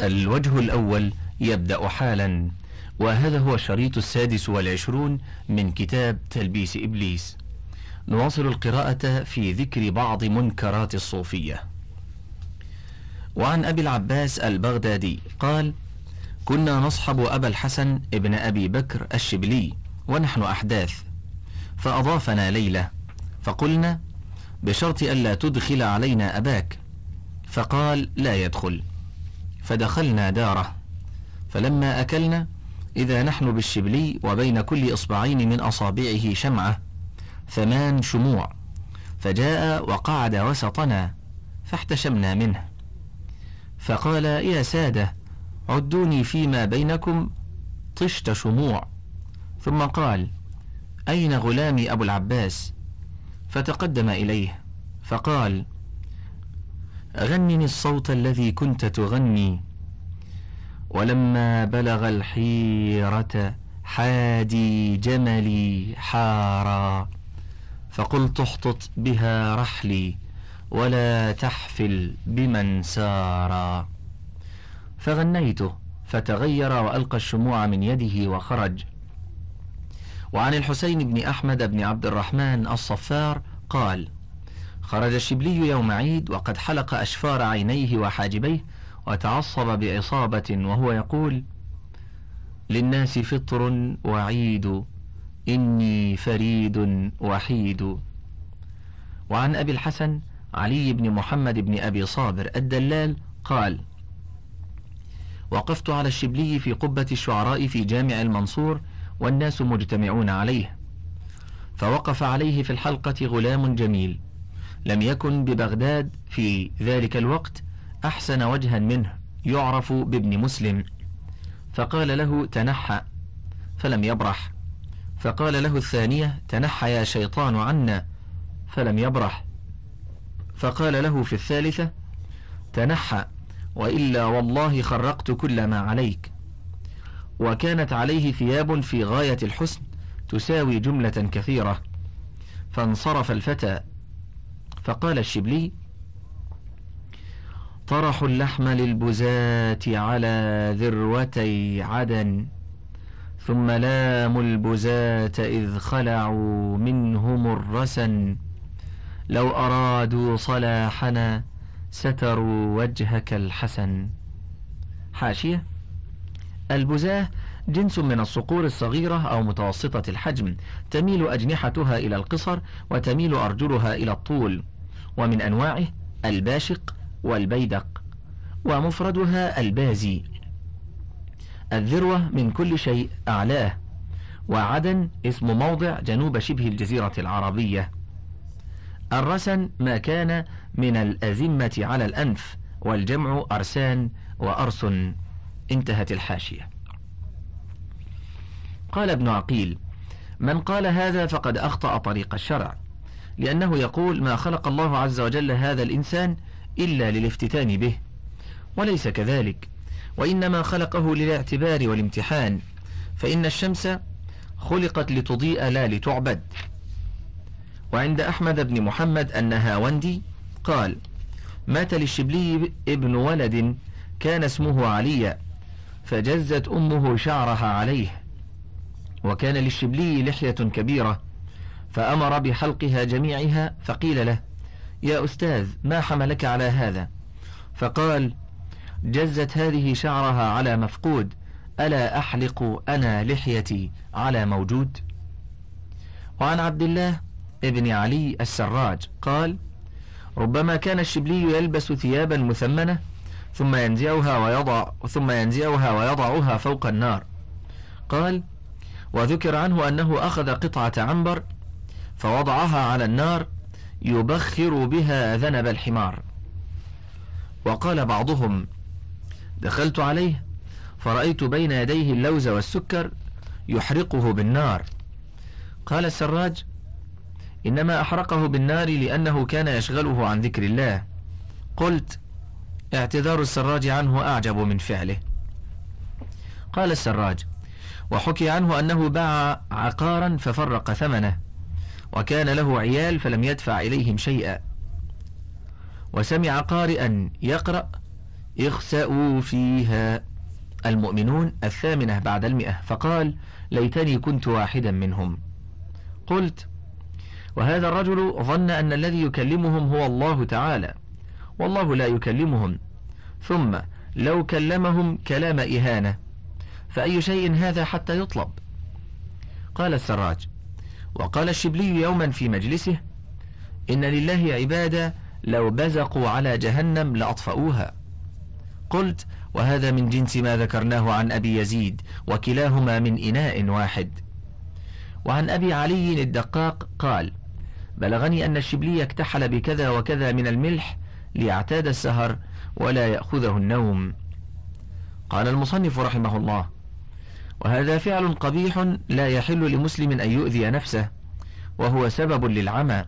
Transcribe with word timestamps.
الوجه 0.00 0.58
الأول 0.58 1.12
يبدأ 1.40 1.88
حالا 1.88 2.50
وهذا 2.98 3.38
هو 3.38 3.54
الشريط 3.54 3.96
السادس 3.96 4.48
والعشرون 4.48 5.18
من 5.48 5.72
كتاب 5.72 6.18
تلبيس 6.30 6.76
إبليس. 6.76 7.36
نواصل 8.08 8.46
القراءة 8.46 9.22
في 9.22 9.52
ذكر 9.52 9.90
بعض 9.90 10.24
منكرات 10.24 10.94
الصوفية. 10.94 11.64
وعن 13.36 13.64
أبي 13.64 13.82
العباس 13.82 14.38
البغدادي 14.38 15.20
قال 15.40 15.72
كنا 16.44 16.80
نصحب 16.80 17.20
أبا 17.20 17.48
الحسن 17.48 18.00
ابن 18.14 18.34
أبي 18.34 18.68
بكر 18.68 19.06
الشبلي 19.14 19.74
ونحن 20.08 20.42
أحداث. 20.42 20.92
فأضافنا 21.78 22.50
ليلة 22.50 22.90
فقلنا 23.42 24.00
بشرط 24.62 25.02
ألا 25.02 25.34
تدخل 25.34 25.82
علينا 25.82 26.36
أباك. 26.36 26.78
فقال 27.46 28.08
لا 28.16 28.36
يدخل. 28.44 28.82
فدخلنا 29.66 30.30
داره. 30.30 30.74
فلما 31.48 32.00
أكلنا 32.00 32.46
إذا 32.96 33.22
نحن 33.22 33.52
بالشبلي 33.52 34.20
وبين 34.22 34.60
كل 34.60 34.92
إصبعين 34.92 35.48
من 35.48 35.60
أصابعه 35.60 36.34
شمعة 36.34 36.80
ثمان 37.50 38.02
شموع. 38.02 38.52
فجاء 39.18 39.90
وقعد 39.90 40.36
وسطنا 40.36 41.14
فاحتشمنا 41.64 42.34
منه. 42.34 42.64
فقال 43.78 44.24
يا 44.24 44.62
سادة 44.62 45.14
عدوني 45.68 46.24
فيما 46.24 46.64
بينكم 46.64 47.30
طشت 47.96 48.32
شموع. 48.32 48.86
ثم 49.60 49.82
قال 49.82 50.30
أين 51.08 51.34
غلامي 51.34 51.92
أبو 51.92 52.04
العباس؟ 52.04 52.72
فتقدم 53.48 54.08
إليه. 54.08 54.60
فقال 55.02 55.64
غنني 57.18 57.64
الصوت 57.64 58.10
الذي 58.10 58.52
كنت 58.52 58.84
تغني. 58.84 59.60
ولما 60.90 61.64
بلغ 61.64 62.08
الحيرة 62.08 63.54
حادي 63.84 64.96
جملي 64.96 65.94
حارا. 65.96 67.08
فقلت 67.90 68.40
احطط 68.40 68.90
بها 68.96 69.54
رحلي 69.54 70.16
ولا 70.70 71.32
تحفل 71.32 72.14
بمن 72.26 72.82
سارا. 72.82 73.88
فغنيته 74.98 75.74
فتغير 76.06 76.72
وألقى 76.72 77.16
الشموع 77.16 77.66
من 77.66 77.82
يده 77.82 78.30
وخرج. 78.30 78.84
وعن 80.32 80.54
الحسين 80.54 80.98
بن 80.98 81.22
أحمد 81.22 81.70
بن 81.70 81.80
عبد 81.82 82.06
الرحمن 82.06 82.66
الصفار 82.66 83.42
قال 83.70 84.08
خرج 84.86 85.14
الشبلي 85.14 85.68
يوم 85.68 85.90
عيد 85.90 86.30
وقد 86.30 86.56
حلق 86.56 86.94
أشفار 86.94 87.42
عينيه 87.42 87.98
وحاجبيه 87.98 88.64
وتعصب 89.06 89.78
بعصابة 89.78 90.44
وهو 90.50 90.92
يقول 90.92 91.44
للناس 92.70 93.18
فطر 93.18 93.94
وعيد 94.04 94.84
إني 95.48 96.16
فريد 96.16 97.10
وحيد. 97.20 97.98
وعن 99.30 99.56
أبي 99.56 99.72
الحسن 99.72 100.20
علي 100.54 100.92
بن 100.92 101.10
محمد 101.10 101.58
بن 101.58 101.78
أبي 101.78 102.06
صابر 102.06 102.50
الدلال 102.56 103.16
قال 103.44 103.80
وقفت 105.50 105.90
على 105.90 106.08
الشبلي 106.08 106.58
في 106.58 106.72
قبة 106.72 107.06
الشعراء 107.12 107.66
في 107.66 107.84
جامع 107.84 108.20
المنصور 108.22 108.80
والناس 109.20 109.62
مجتمعون 109.62 110.30
عليه 110.30 110.76
فوقف 111.76 112.22
عليه 112.22 112.62
في 112.62 112.70
الحلقة 112.70 113.26
غلام 113.26 113.74
جميل. 113.74 114.20
لم 114.86 115.02
يكن 115.02 115.44
ببغداد 115.44 116.16
في 116.30 116.70
ذلك 116.80 117.16
الوقت 117.16 117.62
أحسن 118.04 118.42
وجها 118.42 118.78
منه 118.78 119.18
يعرف 119.44 119.92
بابن 119.92 120.38
مسلم. 120.38 120.84
فقال 121.72 122.18
له 122.18 122.46
تنحى 122.46 123.00
فلم 123.76 124.04
يبرح. 124.04 124.52
فقال 125.18 125.62
له 125.62 125.76
الثانية 125.76 126.42
تنحى 126.48 126.90
يا 126.90 127.04
شيطان 127.04 127.56
عنا 127.56 128.06
فلم 128.68 128.98
يبرح. 128.98 129.44
فقال 130.56 131.02
له 131.02 131.22
في 131.22 131.32
الثالثة 131.32 131.90
تنحى 132.72 133.24
وإلا 133.74 134.24
والله 134.24 134.82
خرقت 134.82 135.30
كل 135.30 135.66
ما 135.66 135.78
عليك 135.78 136.32
وكانت 137.38 137.92
عليه 137.92 138.32
ثياب 138.32 138.80
في 138.80 139.04
غاية 139.04 139.38
الحسن 139.42 139.80
تساوي 140.28 140.78
جملة 140.78 141.10
كثيرة. 141.10 141.82
فانصرف 142.70 143.30
الفتى. 143.30 143.80
فقال 144.86 145.18
الشبلي 145.18 145.72
طرحوا 147.86 148.28
اللحم 148.28 148.68
للبزاة 148.68 149.78
على 149.86 150.74
ذروتي 150.78 151.82
عدن 151.82 152.46
ثم 153.38 153.70
لاموا 153.70 154.42
البزاة 154.42 155.32
إذ 155.38 155.78
خلعوا 155.78 156.78
منهم 156.78 157.46
الرسن. 157.46 158.36
لو 159.28 159.50
أرادوا 159.50 160.36
صلاحنا 160.36 161.44
ستروا 161.90 162.82
وجهك 162.82 163.32
الحسن. 163.32 164.08
حاشية. 165.12 165.64
البزاة 166.70 167.28
جنس 167.68 167.98
من 167.98 168.20
الصقور 168.20 168.64
الصغيرة 168.64 169.22
أو 169.22 169.42
متوسطة 169.42 170.10
الحجم 170.10 170.56
تميل 170.90 171.28
أجنحتها 171.28 171.98
إلى 171.98 172.16
القصر 172.16 172.58
وتميل 172.90 173.34
أرجلها 173.34 173.94
إلى 173.94 174.12
الطول. 174.12 174.62
ومن 175.16 175.42
أنواعه 175.42 175.86
الباشق 176.24 176.94
والبيدق 177.22 178.02
ومفردها 178.64 179.60
البازي. 179.60 180.24
الذروة 181.72 182.28
من 182.28 182.50
كل 182.50 182.78
شيء 182.78 183.10
أعلاه 183.28 183.78
وعدن 184.48 185.10
اسم 185.26 185.58
موضع 185.58 186.00
جنوب 186.00 186.38
شبه 186.38 186.68
الجزيرة 186.68 187.12
العربية. 187.18 187.90
الرسن 189.12 189.70
ما 189.80 189.98
كان 189.98 190.44
من 190.74 190.96
الأزمة 190.96 191.78
على 191.78 192.04
الأنف 192.04 192.56
والجمع 192.80 193.44
أرسان 193.52 194.10
وأرسن 194.38 195.14
انتهت 195.70 196.12
الحاشية. 196.12 196.70
قال 198.92 199.10
ابن 199.10 199.28
عقيل 199.28 199.78
من 200.40 200.60
قال 200.60 200.86
هذا 200.86 201.26
فقد 201.26 201.58
أخطأ 201.58 201.96
طريق 201.98 202.34
الشرع. 202.34 202.74
لأنه 203.38 203.78
يقول 203.78 204.22
ما 204.22 204.36
خلق 204.36 204.68
الله 204.68 204.98
عز 204.98 205.20
وجل 205.20 205.50
هذا 205.50 205.82
الإنسان 205.82 206.36
إلا 206.78 207.10
للافتتان 207.10 207.76
به 207.76 207.98
وليس 208.76 209.08
كذلك. 209.08 209.68
وإنما 210.16 210.62
خلقه 210.62 211.16
للاعتبار 211.16 211.88
والامتحان 211.88 212.60
فإن 213.16 213.46
الشمس 213.46 213.88
خلقت 214.58 215.12
لتضيء 215.12 215.68
لا 215.68 215.88
لتعبد. 215.88 216.40
وعند 217.92 218.20
أحمد 218.20 218.68
بن 218.68 218.82
محمد 218.82 219.32
النهاوندي 219.32 220.22
قال 220.64 220.96
مات 221.66 221.94
للشبلي 221.94 222.72
ابن 222.88 223.14
ولد 223.14 223.76
كان 224.20 224.44
اسمه 224.44 224.86
علي 224.86 225.38
فجزت 226.04 226.68
أمه 226.68 227.16
شعرها 227.16 227.66
عليه. 227.66 228.22
وكان 229.24 229.54
للشبلي 229.54 230.22
لحية 230.22 230.50
كبيرة 230.50 231.25
فأمر 231.90 232.38
بحلقها 232.38 233.04
جميعها 233.04 233.74
فقيل 233.82 234.26
له 234.26 234.40
يا 235.02 235.24
أستاذ 235.24 235.68
ما 235.84 236.00
حملك 236.00 236.44
على 236.44 236.64
هذا؟ 236.64 237.08
فقال 237.74 238.34
جزت 239.04 239.58
هذه 239.58 239.94
شعرها 239.94 240.50
على 240.50 240.76
مفقود 240.76 241.34
ألا 241.80 242.18
أحلق 242.18 242.82
أنا 242.88 243.24
لحيتي 243.24 243.90
على 244.14 244.46
موجود؟ 244.46 244.98
وعن 246.40 246.60
عبد 246.60 246.82
الله 246.82 247.20
ابن 247.64 247.90
علي 247.90 248.36
السراج 248.40 249.02
قال 249.22 249.56
ربما 250.38 250.76
كان 250.76 251.00
الشبلي 251.00 251.42
يلبس 251.42 251.92
ثيابا 251.92 252.36
مثمنة 252.36 252.98
ثم 253.54 253.76
ينزعها 253.76 254.38
ويضع 254.38 254.90
ثم 255.08 255.30
ينزعها 255.30 255.90
ويضعها 255.92 256.56
فوق 256.56 256.86
النار. 256.86 257.24
قال 258.08 258.42
وذكر 259.12 259.56
عنه 259.56 259.88
أنه 259.88 260.26
أخذ 260.26 260.50
قطعة 260.50 260.92
عنبر 260.98 261.42
فوضعها 262.16 262.80
على 262.80 263.04
النار 263.04 263.46
يبخر 264.02 264.86
بها 264.86 265.36
ذنب 265.36 265.66
الحمار. 265.66 266.22
وقال 267.64 268.06
بعضهم 268.06 268.66
دخلت 269.58 269.98
عليه 269.98 270.44
فرأيت 270.98 271.44
بين 271.44 271.72
يديه 271.72 272.12
اللوز 272.12 272.48
والسكر 272.48 273.10
يحرقه 273.68 274.32
بالنار. 274.32 274.82
قال 275.86 276.04
السراج 276.04 276.64
إنما 277.66 278.00
أحرقه 278.00 278.46
بالنار 278.46 278.88
لأنه 278.88 279.46
كان 279.46 279.68
يشغله 279.68 280.28
عن 280.28 280.40
ذكر 280.40 280.62
الله. 280.62 281.04
قلت 281.76 282.18
اعتذار 282.94 283.40
السراج 283.40 283.86
عنه 283.88 284.22
أعجب 284.22 284.56
من 284.56 284.78
فعله. 284.78 285.16
قال 286.72 286.92
السراج 286.92 287.46
وحكي 288.10 288.50
عنه 288.50 288.78
أنه 288.78 289.08
باع 289.08 289.60
عقارا 289.70 290.36
ففرق 290.40 290.92
ثمنه. 290.92 291.45
وكان 292.16 292.48
له 292.48 292.78
عيال 292.78 293.20
فلم 293.20 293.44
يدفع 293.44 293.80
إليهم 293.80 294.16
شيئا. 294.16 294.58
وسمع 296.12 296.60
قارئا 296.60 297.30
يقرأ 297.42 297.90
اخسأوا 298.60 299.40
فيها. 299.40 300.24
المؤمنون 300.86 301.52
الثامنة 301.64 302.18
بعد 302.18 302.44
المئة. 302.44 302.80
فقال 302.82 303.36
ليتني 303.70 304.18
كنت 304.18 304.48
واحدا 304.48 304.90
منهم. 304.90 305.38
قلت 306.26 306.66
وهذا 307.56 307.88
الرجل 307.88 308.34
ظن 308.42 308.70
أن 308.70 308.92
الذي 308.92 309.22
يكلمهم 309.22 309.88
هو 309.88 310.06
الله 310.06 310.44
تعالى 310.44 310.94
والله 311.58 311.96
لا 311.96 312.06
يكلمهم. 312.06 312.78
ثم 313.42 313.78
لو 314.16 314.46
كلمهم 314.46 315.16
كلام 315.16 315.60
إهانة 315.60 316.16
فأي 316.88 317.22
شيء 317.22 317.54
هذا 317.54 317.84
حتى 317.84 318.20
يطلب؟ 318.20 318.50
قال 319.74 319.94
السراج 319.94 320.48
وقال 321.20 321.48
الشبلي 321.48 322.02
يوما 322.02 322.30
في 322.30 322.48
مجلسه 322.48 323.00
إن 323.90 324.04
لله 324.04 324.54
عبادة 324.54 325.14
لو 325.44 325.70
بزقوا 325.70 326.28
على 326.28 326.58
جهنم 326.58 327.16
لأطفأوها. 327.16 327.92
قلت 328.90 329.26
وهذا 329.54 329.90
من 329.90 330.08
جنس 330.08 330.36
ما 330.36 330.56
ذكرناه 330.56 331.12
عن 331.12 331.32
أبي 331.32 331.58
يزيد 331.58 332.02
وكلاهما 332.26 332.98
من 332.98 333.18
إناء 333.18 333.64
واحد. 333.64 334.10
وعن 335.24 335.50
أبي 335.50 335.72
علي 335.72 336.22
الدقاق 336.22 336.88
قال 336.98 337.32
بلغني 337.98 338.46
أن 338.46 338.56
الشبلي 338.56 339.02
اكتحل 339.02 339.48
بكذا 339.48 339.90
وكذا 339.90 340.32
من 340.32 340.46
الملح 340.46 340.98
ليعتاد 341.34 341.86
السهر 341.86 342.38
ولا 342.76 343.08
يأخذه 343.08 343.56
النوم. 343.56 344.14
قال 345.30 345.48
المصنف 345.48 345.98
رحمه 345.98 346.36
الله 346.36 346.75
وهذا 347.60 347.98
فعل 347.98 348.34
قبيح 348.34 348.94
لا 349.08 349.28
يحل 349.28 349.72
لمسلم 349.72 350.20
أن 350.20 350.30
يؤذي 350.30 350.70
نفسه 350.70 351.08
وهو 351.78 352.08
سبب 352.08 352.44
للعمى. 352.44 353.04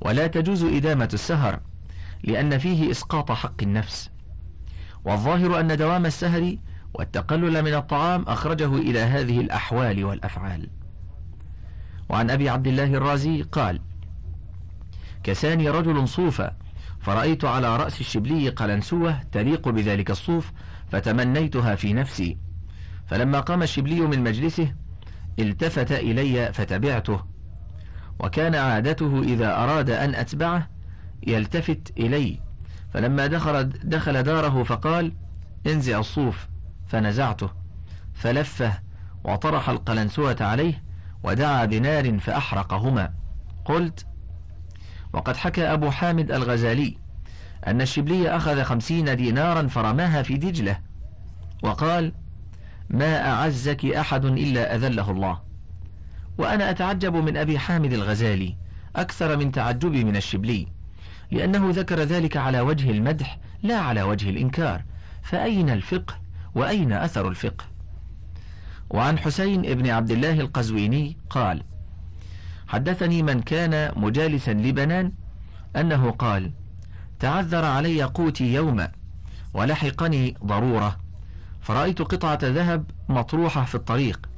ولا 0.00 0.26
تجوز 0.26 0.64
إدامة 0.64 1.08
السهر 1.14 1.60
لأن 2.24 2.58
فيه 2.58 2.90
إسقاط 2.90 3.32
حق 3.32 3.62
النفس. 3.62 4.10
والظاهر 5.04 5.60
أن 5.60 5.76
دوام 5.76 6.06
السهر 6.06 6.56
والتقلل 6.94 7.62
من 7.62 7.74
الطعام 7.74 8.22
أخرجه 8.22 8.76
إلى 8.76 8.98
هذه 8.98 9.40
الأحوال 9.40 10.04
والأفعال. 10.04 10.70
وعن 12.08 12.30
أبي 12.30 12.48
عبد 12.48 12.66
الله 12.66 12.94
الرازي 12.94 13.42
قال 13.42 13.80
كساني 15.24 15.70
رجل 15.70 16.08
صوفا 16.08 16.56
فرأيت 17.00 17.44
على 17.44 17.76
رأس 17.76 18.00
الشبلي 18.00 18.48
قلنسوة 18.48 19.22
تليق 19.32 19.68
بذلك 19.68 20.10
الصوف 20.10 20.52
فتمنيتها 20.90 21.74
في 21.74 21.92
نفسي. 21.92 22.38
فلما 23.12 23.40
قام 23.40 23.62
الشبلي 23.62 24.00
من 24.00 24.24
مجلسه 24.24 24.74
التفت 25.38 25.92
إلي 25.92 26.52
فتبعته 26.52 27.20
وكان 28.18 28.54
عادته 28.54 29.22
إذا 29.22 29.56
أراد 29.56 29.90
أن 29.90 30.14
أتبعه 30.14 30.68
يلتفت 31.26 31.92
إلي. 31.98 32.40
فلما 32.94 33.26
دخل, 33.26 33.68
دخل 33.68 34.22
داره 34.22 34.62
فقال 34.62 35.12
انزع 35.66 35.98
الصوف. 35.98 36.48
فنزعته 36.86 37.50
فلفه 38.14 38.72
وطرح 39.24 39.68
القلنسوة 39.68 40.36
عليه 40.40 40.82
ودعا 41.22 41.64
بنار 41.64 42.18
فأحرقهما. 42.18 43.12
قلت 43.64 44.06
وقد 45.12 45.36
حكى 45.36 45.64
أبو 45.64 45.90
حامد 45.90 46.32
الغزالي 46.32 46.98
أن 47.66 47.80
الشبلي 47.80 48.36
أخذ 48.36 48.62
خمسين 48.62 49.16
دينارا 49.16 49.68
فرماها 49.68 50.22
في 50.22 50.36
دجلة 50.36 50.78
وقال 51.62 52.21
ما 52.92 53.30
أعزك 53.30 53.84
أحد 53.84 54.24
إلا 54.24 54.74
أذله 54.74 55.10
الله. 55.10 55.40
وأنا 56.38 56.70
أتعجب 56.70 57.16
من 57.16 57.36
أبي 57.36 57.58
حامد 57.58 57.92
الغزالي 57.92 58.56
أكثر 58.96 59.36
من 59.36 59.52
تعجبي 59.52 60.04
من 60.04 60.16
الشبلي 60.16 60.66
لأنه 61.30 61.70
ذكر 61.70 62.00
ذلك 62.00 62.36
على 62.36 62.60
وجه 62.60 62.90
المدح 62.90 63.38
لا 63.62 63.78
على 63.78 64.02
وجه 64.02 64.30
الإنكار. 64.30 64.84
فأين 65.22 65.70
الفقه؟ 65.70 66.14
وأين 66.54 66.92
أثر 66.92 67.28
الفقه؟ 67.28 67.64
وعن 68.90 69.18
حسين 69.18 69.66
ابن 69.66 69.90
عبد 69.90 70.10
الله 70.10 70.40
القزويني 70.40 71.16
قال 71.30 71.62
حدثني 72.68 73.22
من 73.22 73.40
كان 73.40 73.92
مجالسا 73.96 74.50
لبنان 74.50 75.12
أنه 75.76 76.10
قال 76.10 76.52
تعذر 77.20 77.64
علي 77.64 78.02
قوتي 78.02 78.54
يوما 78.54 78.92
ولحقني 79.54 80.34
ضرورة. 80.44 81.01
فرأيت 81.62 82.02
قطعة 82.02 82.38
ذهب 82.42 82.90
مطروحة 83.08 83.64
في 83.64 83.74
الطريق 83.74 84.28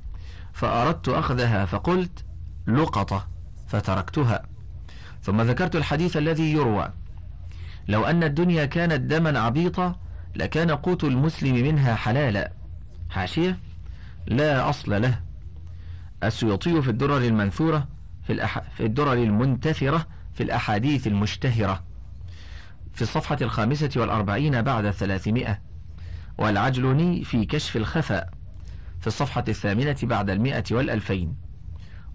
فأردت 0.53 1.09
أخذها 1.09 1.65
فقلت 1.65 2.25
لقطة 2.67 3.29
فتركتها. 3.67 4.43
ثم 5.23 5.41
ذكرت 5.41 5.77
الحديث 5.77 6.17
الذي 6.17 6.53
يروى 6.53 6.93
لو 7.89 8.05
أن 8.05 8.23
الدنيا 8.23 8.65
كانت 8.65 9.01
دما 9.01 9.41
عبيطا 9.41 9.97
لكان 10.37 10.71
قوت 10.71 11.05
المسلم 11.05 11.55
منها 11.55 11.95
حلالا. 11.95 12.53
حاشية؟ 13.11 13.59
لا 14.27 14.71
أصل 14.71 15.03
له. 15.03 15.21
السيوطي 16.25 16.83
في 16.83 16.91
الدرر 16.91 17.19
المنثورة 17.19 17.89
في, 18.27 18.33
الأح... 18.33 18.59
في 18.59 18.87
الدرر 18.87 19.13
المنتثرة 19.13 20.07
في 20.35 20.43
الأحاديث 20.43 21.07
المشتهرة. 21.07 21.83
في 22.95 23.03
الصفحة 23.03 23.39
الخامسة 23.43 23.91
والأربعين 23.97 24.63
بعد 24.63 24.85
الثلاثمائة. 24.85 25.59
والعجلوني 26.39 27.25
في 27.25 27.45
كشف 27.45 27.77
الخفاء 27.77 28.31
في 29.01 29.07
الصفحة 29.07 29.45
الثامنة 29.49 29.97
بعد 30.03 30.31
المئة 30.31 30.65
والألفين. 30.71 31.37